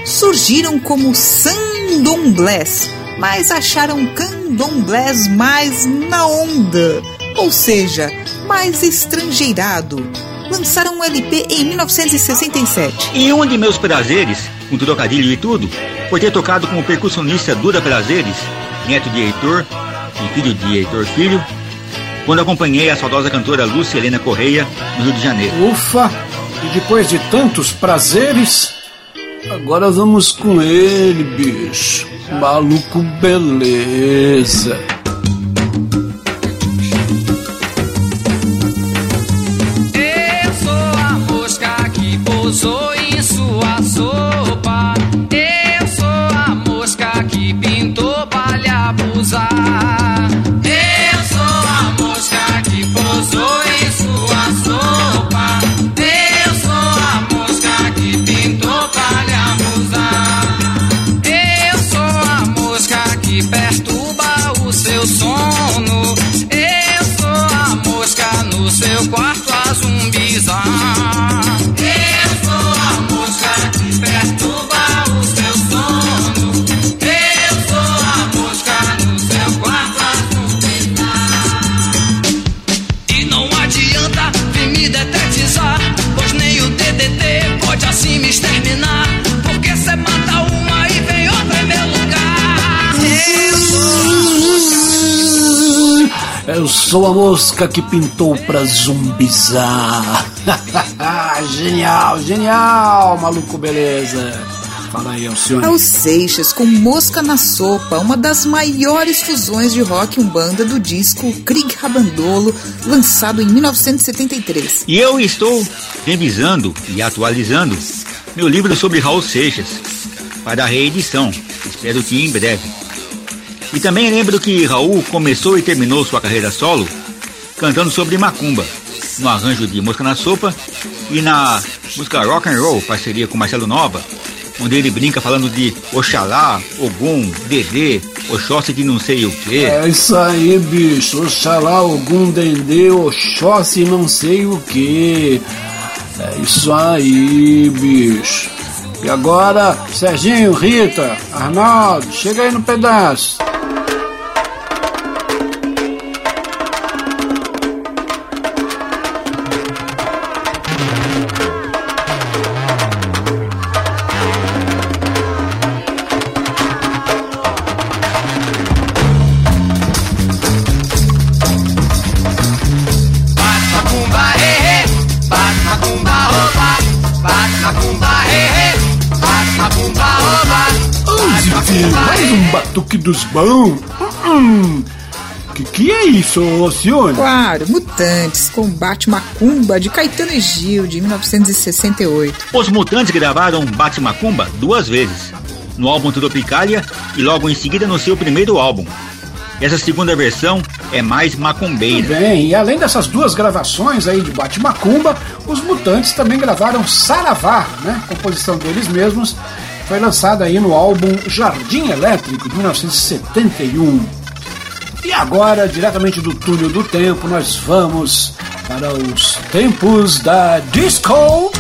[0.06, 7.02] Surgiram como sandomblés, mas acharam candomblés mais na onda,
[7.36, 8.10] ou seja,
[8.48, 10.33] mais estrangeirado.
[10.54, 13.10] Lançaram um LP em 1967.
[13.16, 14.38] E um de meus prazeres,
[14.70, 15.68] com trocadilho e tudo,
[16.12, 18.36] foi ter tocado como percussionista Duda Prazeres,
[18.88, 19.66] neto de Heitor
[20.24, 21.44] e filho de Heitor Filho,
[22.28, 24.68] quando acompanhei a saudosa cantora Lúcia Helena Correia
[25.00, 25.72] no Rio de Janeiro.
[25.72, 26.12] Ufa!
[26.64, 28.76] E depois de tantos prazeres,
[29.50, 32.08] agora vamos com ele, bicho.
[32.40, 34.80] Maluco beleza.
[96.94, 100.28] Sou a mosca que pintou pra zumbizar.
[101.58, 104.40] genial, genial, maluco beleza.
[104.92, 105.64] Fala aí, Alcione.
[105.64, 111.34] Raul Seixas com Mosca na Sopa, uma das maiores fusões de rock umbanda do disco
[111.42, 112.54] Krieg Rabandolo,
[112.86, 114.84] lançado em 1973.
[114.88, 115.66] E eu estou
[116.06, 117.76] revisando e atualizando
[118.36, 119.66] meu livro sobre Raul Seixas
[120.44, 121.32] para a reedição.
[121.66, 122.83] Espero que em breve.
[123.74, 126.88] E também lembro que Raul começou e terminou sua carreira solo
[127.58, 128.66] cantando sobre macumba.
[129.20, 130.54] no arranjo de Mosca na Sopa,
[131.10, 131.62] e na
[131.96, 134.02] música Rock and Roll, parceria com Marcelo Nova,
[134.60, 139.66] onde ele brinca falando de Oxalá, Ogum, Dedê, Oxóssi de não sei o quê.
[139.70, 141.24] É isso aí, bicho.
[141.24, 145.40] Oxalá, Ogum, Dedê, Oxóssi não sei o quê.
[146.20, 148.50] É isso aí, bicho.
[149.04, 153.38] E agora, Serginho, Rita, Arnaldo, chega aí no pedaço.
[183.04, 183.80] Dos bons.
[184.26, 184.84] Hum,
[185.54, 187.16] que que é isso, Alcione?
[187.16, 192.46] Claro, Mutantes, combate Macumba de Caetano e Gil, de 1968.
[192.54, 195.32] Os Mutantes gravaram Bate Macumba duas vezes,
[195.78, 196.84] no álbum Tropicalia
[197.16, 198.86] e logo em seguida no seu primeiro álbum.
[199.62, 202.20] Essa segunda versão é mais macumbeira.
[202.20, 205.16] Bem, e além dessas duas gravações aí de Bate Macumba,
[205.48, 208.02] os Mutantes também gravaram Saravá, né?
[208.08, 209.36] Composição deles mesmos.
[209.94, 214.04] Foi lançada aí no álbum Jardim Elétrico, de 1971.
[215.04, 218.34] E agora, diretamente do túnel do tempo, nós vamos
[218.68, 221.52] para os tempos da disco.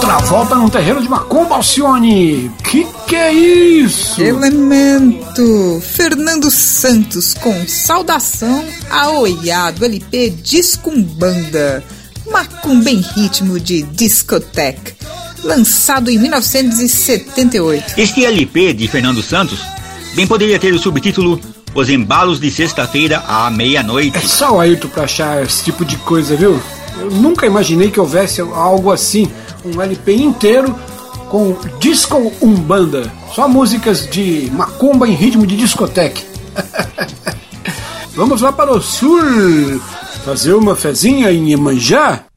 [0.00, 2.50] Travolta num terreiro de Macumba, Alcione.
[2.62, 4.20] Que que é isso?
[4.20, 11.82] Elemento Fernando Santos com saudação a Oiado LP Discumbanda,
[12.30, 14.94] Macumba em ritmo de discoteca,
[15.42, 17.94] lançado em 1978.
[17.96, 19.58] Este LP de Fernando Santos
[20.14, 21.40] bem poderia ter o subtítulo
[21.74, 24.18] Os Embalos de Sexta-feira à Meia-Noite.
[24.18, 26.60] É só o Ayrton pra achar esse tipo de coisa, viu?
[27.00, 29.30] Eu nunca imaginei que houvesse algo assim,
[29.64, 30.76] um LP inteiro
[31.30, 36.20] com disco umbanda, só músicas de macumba em ritmo de discoteca.
[38.14, 39.80] Vamos lá para o sul,
[40.24, 42.27] fazer uma fezinha em Iemanjá?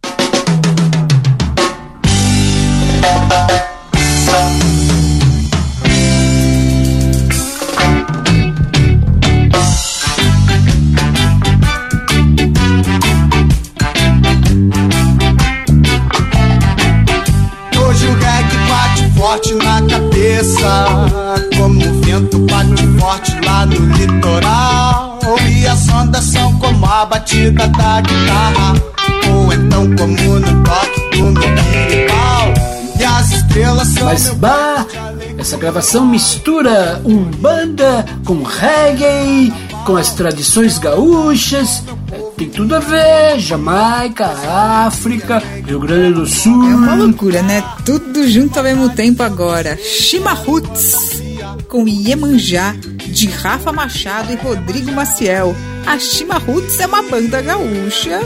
[27.22, 28.74] Batida da guitarra,
[29.30, 32.54] ou então como no toque do meu berimbau.
[33.00, 34.86] E as estrelas são Mas meu bah,
[35.38, 39.54] essa gravação mistura umbanda com reggae,
[39.86, 41.84] com as tradições gaúchas.
[42.12, 44.26] É, Tem tudo a ver, Jamaica,
[44.88, 46.72] África, Rio Grande do Sul.
[46.72, 47.64] É uma loucura, né?
[47.86, 49.78] Tudo junto ao mesmo tempo agora.
[49.78, 51.22] Shima Roots
[51.68, 52.76] com Iemanjá,
[53.12, 55.56] de Rafa Machado e Rodrigo Maciel.
[55.86, 58.22] A Shima Roots é uma banda gaúcha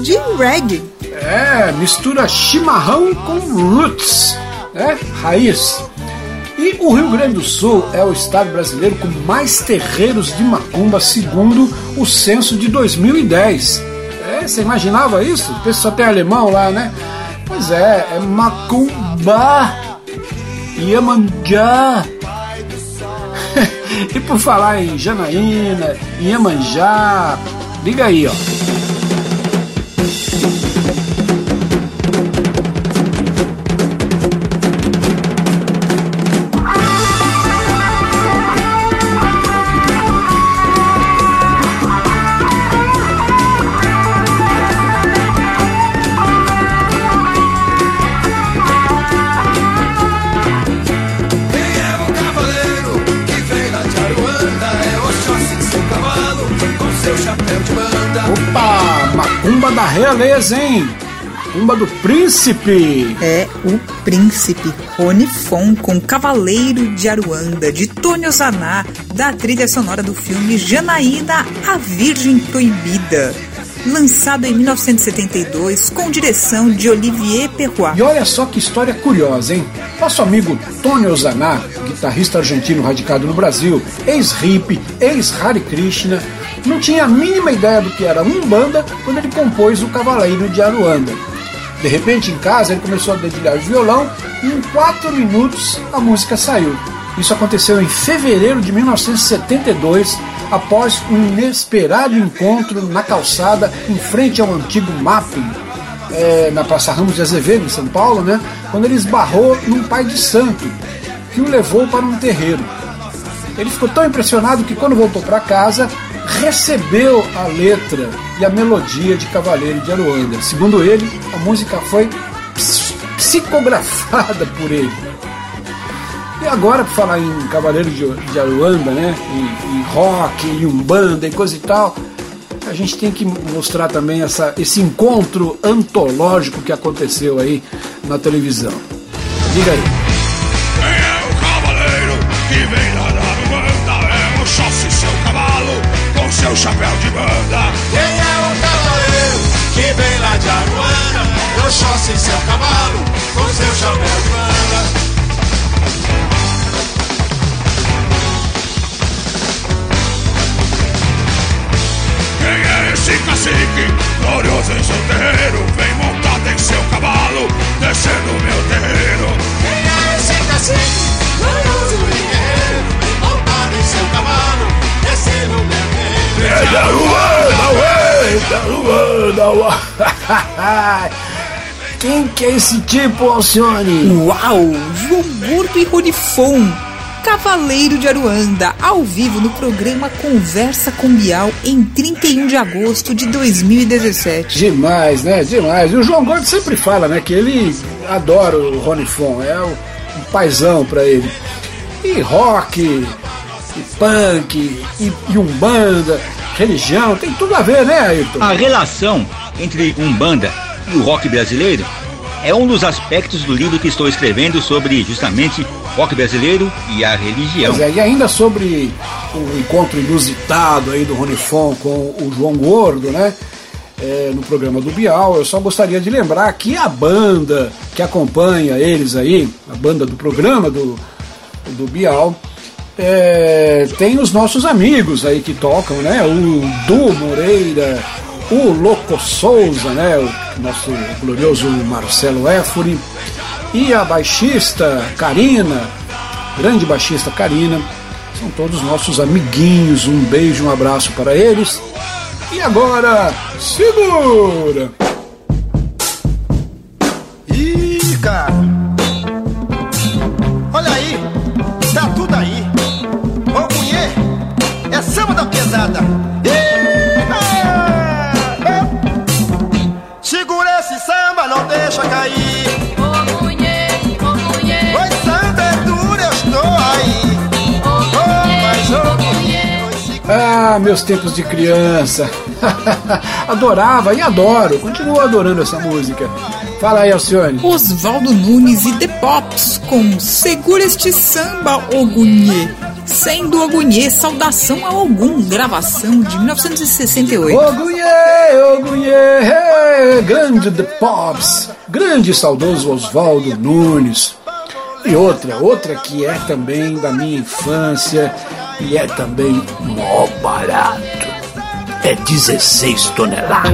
[0.00, 0.82] de reggae.
[1.02, 4.36] É, mistura chimarrão com roots,
[4.74, 4.98] né?
[5.22, 5.82] Raiz.
[6.58, 11.00] E o Rio Grande do Sul é o estado brasileiro com mais terreiros de macumba,
[11.00, 13.82] segundo o censo de 2010.
[14.28, 15.50] É, você imaginava isso?
[15.52, 16.92] O pessoal tem alemão lá, né?
[17.46, 19.74] Pois é, é macumba,
[20.78, 22.04] Iemanjá.
[24.14, 27.38] E por falar em Janaína, Iemanjá,
[27.84, 28.32] liga aí, ó.
[60.10, 60.88] Da realeza, hein?
[61.54, 63.16] Do príncipe.
[63.20, 68.84] É o Príncipe Rony Fon com Cavaleiro de Aruanda, de Tony Ozaná,
[69.14, 73.34] da trilha sonora do filme Janaína, a Virgem Proibida.
[73.86, 77.96] lançado em 1972 com direção de Olivier Perrois.
[77.96, 79.64] E olha só que história curiosa, hein?
[79.98, 86.22] Nosso amigo Tony Ozaná, guitarrista argentino radicado no Brasil, ex-hip, ex-Hare Krishna,
[86.68, 90.60] não tinha a mínima ideia do que era Umbanda quando ele compôs o Cavaleiro de
[90.60, 91.12] Aruanda.
[91.80, 94.10] De repente, em casa, ele começou a dedilhar o violão
[94.42, 96.76] e em quatro minutos a música saiu.
[97.16, 100.18] Isso aconteceu em fevereiro de 1972,
[100.50, 105.48] após um inesperado encontro na calçada em frente ao antigo Mapping,
[106.12, 108.40] é, na Praça Ramos de Azevedo, em São Paulo, né,
[108.70, 110.70] quando ele esbarrou num pai de santo,
[111.32, 112.64] que o levou para um terreiro.
[113.56, 115.88] Ele ficou tão impressionado que, quando voltou para casa,
[116.26, 118.08] recebeu a letra
[118.38, 120.40] e a melodia de Cavaleiro de Aruanda.
[120.42, 122.08] Segundo ele, a música foi
[123.16, 124.90] psicografada por ele.
[126.42, 131.30] E agora, para falar em Cavaleiro de, Aruanda, né, e, e rock, e umbanda e
[131.30, 131.94] coisa e tal,
[132.66, 137.62] a gente tem que mostrar também essa, esse encontro antológico que aconteceu aí
[138.04, 138.72] na televisão.
[139.54, 140.09] Diga aí.
[146.40, 147.72] Seu chapéu de banda.
[147.90, 149.40] Quem é o cavaleiro
[149.74, 151.22] que vem lá de Aruanda?
[151.58, 155.00] É o Chossi, seu cavalo, com seu chapéu de banda.
[162.92, 163.86] Esse cacique,
[164.20, 167.48] glorioso em seu terreiro, vem montado em seu cavalo,
[167.80, 169.28] descendo meu terreiro.
[169.62, 171.02] Quem é esse cacique,
[171.38, 172.82] glorioso e guerreiro,
[173.20, 174.66] montado em seu cavalo,
[175.02, 175.69] descendo meu
[179.52, 181.10] Luanda,
[181.98, 184.10] Quem que é esse tipo, Alcione?
[184.24, 186.66] Uau, João Gordo e Rodifon
[187.22, 193.26] Cavaleiro de Aruanda, ao vivo no programa Conversa com Bial em 31 de agosto de
[193.26, 194.58] 2017.
[194.58, 195.44] Demais, né?
[195.44, 195.92] Demais.
[195.92, 197.76] E o João Gordo sempre fala, né, que ele
[198.08, 199.76] adora o Rony Fon, é um
[200.32, 201.30] paizão para ele.
[202.02, 206.18] E rock, e punk, e, e umbanda,
[206.56, 208.42] religião, tem tudo a ver, né, Ayrton?
[208.42, 209.26] A relação
[209.58, 210.50] entre umbanda
[210.92, 211.84] e o rock brasileiro
[212.44, 217.14] é um dos aspectos do livro que estou escrevendo sobre justamente rock brasileiro e a
[217.14, 217.74] religião.
[217.78, 218.90] É, e ainda sobre
[219.34, 223.34] o encontro inusitado aí do Rony Fon com o João Gordo, né?
[224.02, 228.78] É, no programa do Bial, eu só gostaria de lembrar que a banda que acompanha
[228.78, 230.98] eles aí, a banda do programa do,
[231.76, 232.34] do Bial,
[232.98, 236.22] é, tem os nossos amigos aí que tocam, né?
[236.22, 238.02] O Du Moreira,
[238.50, 240.18] o Loco Souza, né?
[240.18, 242.98] O nosso glorioso Marcelo Éfuri
[243.72, 245.88] e a baixista Karina,
[246.58, 247.80] grande baixista Karina,
[248.38, 250.06] são todos nossos amiguinhos.
[250.06, 251.80] Um beijo, um abraço para eles.
[252.52, 255.09] E agora, segura!
[265.70, 266.00] Samba da pesada.
[270.20, 272.60] Segura esse samba, não deixa cair.
[280.32, 282.30] Ah, meus tempos de criança.
[283.48, 286.30] Adorava e adoro, continuo adorando essa música.
[286.80, 287.58] Fala aí, Alcione.
[287.60, 292.89] Oswaldo Nunes e The Pops com Segura este samba, Ogunhê.
[293.22, 297.54] Sendo Ogunhê, saudação a Ogum, gravação de 1968.
[297.54, 304.36] Ogunhê, Ogunhê, grande The Pops, grande e saudoso Oswaldo Nunes.
[305.04, 308.34] E outra, outra que é também da minha infância
[308.80, 311.28] e é também mó barato.
[312.02, 313.70] É 16 toneladas.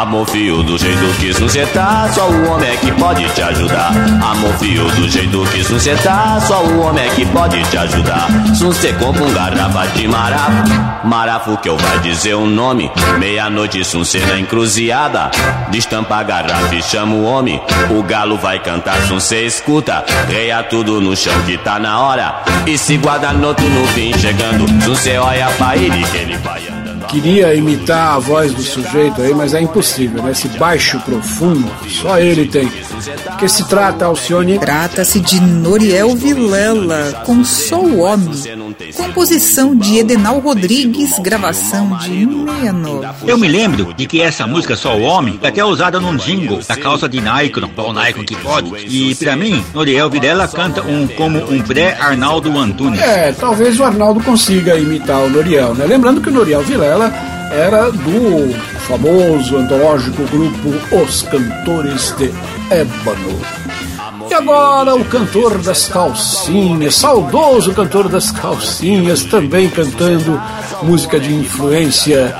[0.00, 3.92] Amor fio do jeito que tá, só o homem é que pode te ajudar.
[4.30, 8.26] Amor fio do jeito que tá, só o homem é que pode te ajudar.
[8.54, 12.90] Você compra um garrafa de marafo, marafo que eu vai dizer o um nome.
[13.18, 15.30] Meia-noite, sunce na encruzilhada,
[15.68, 17.60] destampa a garrafa e chama o homem.
[17.90, 22.42] O galo vai cantar, sunce escuta, reia tudo no chão que tá na hora.
[22.66, 26.79] E se guarda noto no fim chegando, sunce olha pra ele que ele vai.
[27.10, 30.30] Queria imitar a voz do sujeito aí, mas é impossível, né?
[30.30, 32.70] Esse baixo profundo, só ele tem.
[33.38, 34.58] Que se trata, Alcione?
[34.58, 38.30] Trata-se de Noriel Vilela, com Só o Homem.
[38.94, 43.08] Composição de Edenal Rodrigues, gravação de 69.
[43.26, 46.60] Eu me lembro de que essa música Só o Homem é até usada num jingle
[46.66, 48.70] da calça de Nikon, Paul Nikon que pode.
[48.86, 53.00] E pra mim, Noriel Vilela canta um como um pré-Arnaldo Antunes.
[53.00, 55.86] É, talvez o Arnaldo consiga imitar o Noriel, né?
[55.86, 56.99] Lembrando que o Noriel Vilela
[57.52, 58.52] era do
[58.86, 62.32] famoso antológico grupo Os Cantores de
[62.70, 63.40] Ébano.
[64.30, 70.40] E agora o cantor das calcinhas, saudoso cantor das calcinhas, também cantando
[70.82, 72.34] música de influência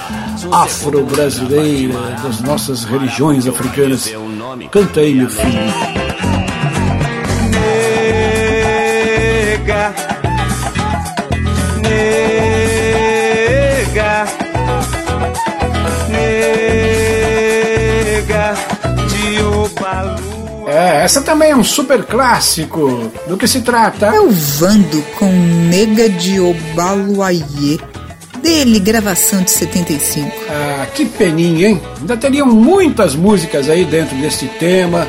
[0.52, 4.12] afro-brasileira das nossas religiões africanas.
[4.70, 6.09] Canta aí, meu filho.
[20.80, 23.12] É, essa também é um super clássico.
[23.26, 24.06] Do que se trata?
[24.06, 25.30] É o Vando com
[25.68, 27.78] Nega de Obaluayê.
[28.42, 30.30] Dele, gravação de 75.
[30.48, 31.82] Ah, que peninha, hein?
[32.00, 35.06] Ainda teriam muitas músicas aí dentro desse tema.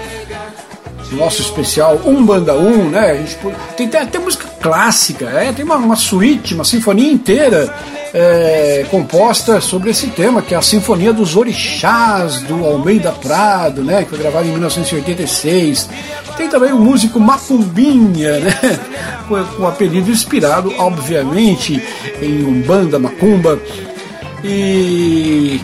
[1.13, 3.11] Nosso especial Um Banda Um, né?
[3.11, 3.37] A gente
[3.77, 7.73] tem até, até música clássica, é, tem uma, uma suíte, uma sinfonia inteira
[8.13, 14.03] é, composta sobre esse tema, que é a Sinfonia dos Orixás, do Almeida Prado, né?
[14.03, 15.89] Que foi gravada em 1986.
[16.35, 18.79] Tem também o músico Macumbinha, né?
[19.27, 21.81] Com, o apelido inspirado, obviamente,
[22.21, 23.59] em Umbanda, Macumba.
[24.43, 25.61] E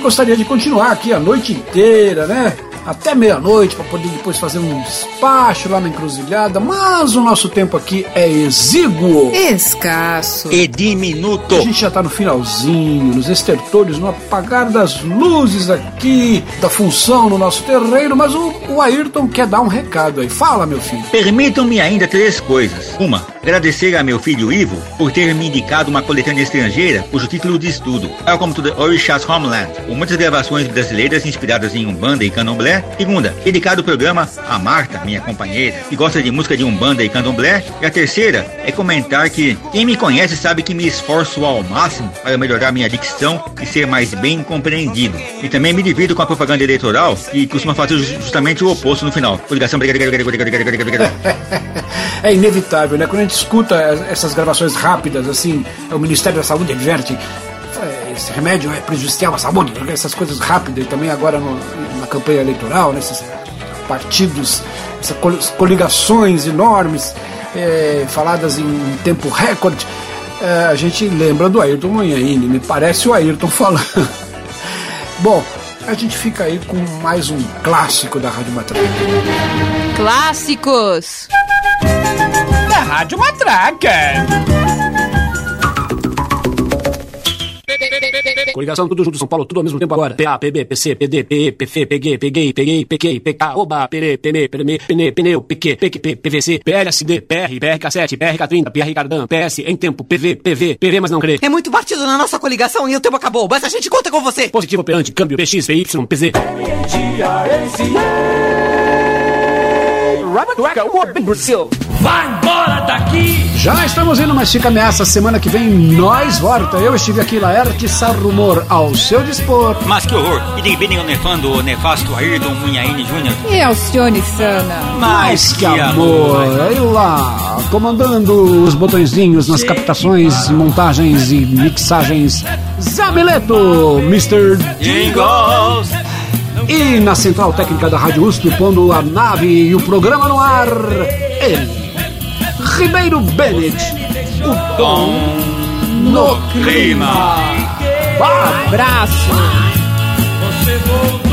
[0.00, 2.56] gostaria de continuar aqui a noite inteira, né?
[2.84, 7.76] Até meia-noite para poder depois fazer um despacho lá na encruzilhada, mas o nosso tempo
[7.76, 9.30] aqui é exíguo.
[9.32, 10.52] Escasso.
[10.52, 11.56] E diminuto.
[11.56, 17.28] A gente já tá no finalzinho, nos estertores, no apagar das luzes aqui, da função
[17.28, 20.28] no nosso terreno, mas o, o Ayrton quer dar um recado aí.
[20.28, 21.04] Fala, meu filho.
[21.10, 22.96] Permitam-me ainda três coisas.
[22.98, 27.58] Uma, agradecer a meu filho Ivo por ter me indicado uma coletânea estrangeira cujo título
[27.58, 28.10] diz tudo.
[28.26, 32.71] Welcome to the Orishas Homeland, com muitas gravações brasileiras inspiradas em Umbanda e Candomblé.
[32.96, 37.08] Segunda, dedicado ao programa a Marta, minha companheira, que gosta de música de Umbanda e
[37.08, 37.64] Candomblé.
[37.80, 42.10] E a terceira é comentar que quem me conhece sabe que me esforço ao máximo
[42.22, 45.18] para melhorar minha dicção e ser mais bem compreendido.
[45.42, 49.12] E também me divido com a propaganda eleitoral que costuma fazer justamente o oposto no
[49.12, 49.40] final.
[49.46, 49.78] Obrigação,
[52.22, 53.06] É inevitável, né?
[53.08, 53.74] Quando a gente escuta
[54.08, 57.18] essas gravações rápidas, assim, o Ministério da Saúde adverte é,
[58.14, 59.92] esse remédio é prejudicial à saúde, né?
[59.92, 61.58] essas coisas rápidas, e também agora no-
[62.00, 63.22] na campanha eleitoral, nesses
[63.88, 64.62] partidos,
[65.00, 67.14] essas col- coligações enormes,
[67.56, 69.86] é, faladas em tempo recorde,
[70.40, 74.08] é, a gente lembra do Ayrton Manhaine, me parece o Ayrton falando.
[75.18, 75.42] Bom,
[75.86, 78.84] a gente fica aí com mais um clássico da Rádio Matraca.
[79.96, 81.28] Clássicos.
[82.68, 83.92] Da Rádio Matraca.
[88.52, 90.14] Coligação, tudo junto, São Paulo, tudo ao mesmo tempo agora.
[90.14, 94.78] PA, PB, PC, PD, PE, PF, PG, peguei, peguei, pequei, PK, OBA, PERE, PME, PME,
[94.78, 100.36] PNE, pneu, PQ, PQP, PVC, PLSD, PR, PRK7, PRK30, PR Cardan, PS, em tempo, PV,
[100.36, 101.38] PV, PV, mas não crê.
[101.40, 104.20] É muito partido na nossa coligação e o tempo acabou, mas a gente conta com
[104.20, 104.48] você.
[104.48, 106.32] Positivo operante, câmbio, PX, PY, PZ.
[111.22, 111.68] Brasil.
[112.00, 113.50] Vai embora daqui!
[113.56, 115.04] Já estamos indo, mas fica ameaça.
[115.04, 116.78] Semana que vem nós volta.
[116.78, 119.76] Eu estive aqui, Laerte Sarrumor, ao seu dispor.
[119.86, 120.40] Mas que horror!
[120.58, 123.34] E de bem nefando o nefasto Ayrton Munhaine Júnior.
[123.48, 124.82] E Alcione Sana.
[124.98, 126.44] Mas que amor!
[126.74, 132.44] Eu lá, comandando os botõezinhos nas captações, montagens e mixagens,
[132.80, 134.56] Zamileto, Mr.
[134.80, 136.11] Jingles!
[136.68, 140.68] E na central técnica da Rádio USP, pondo a nave e o programa no ar,
[141.40, 141.68] ele,
[142.78, 143.76] Ribeiro Bennett,
[144.44, 145.12] o dom
[145.90, 147.36] no clima.
[148.66, 149.30] Abraço.
[150.40, 151.31] Você voltou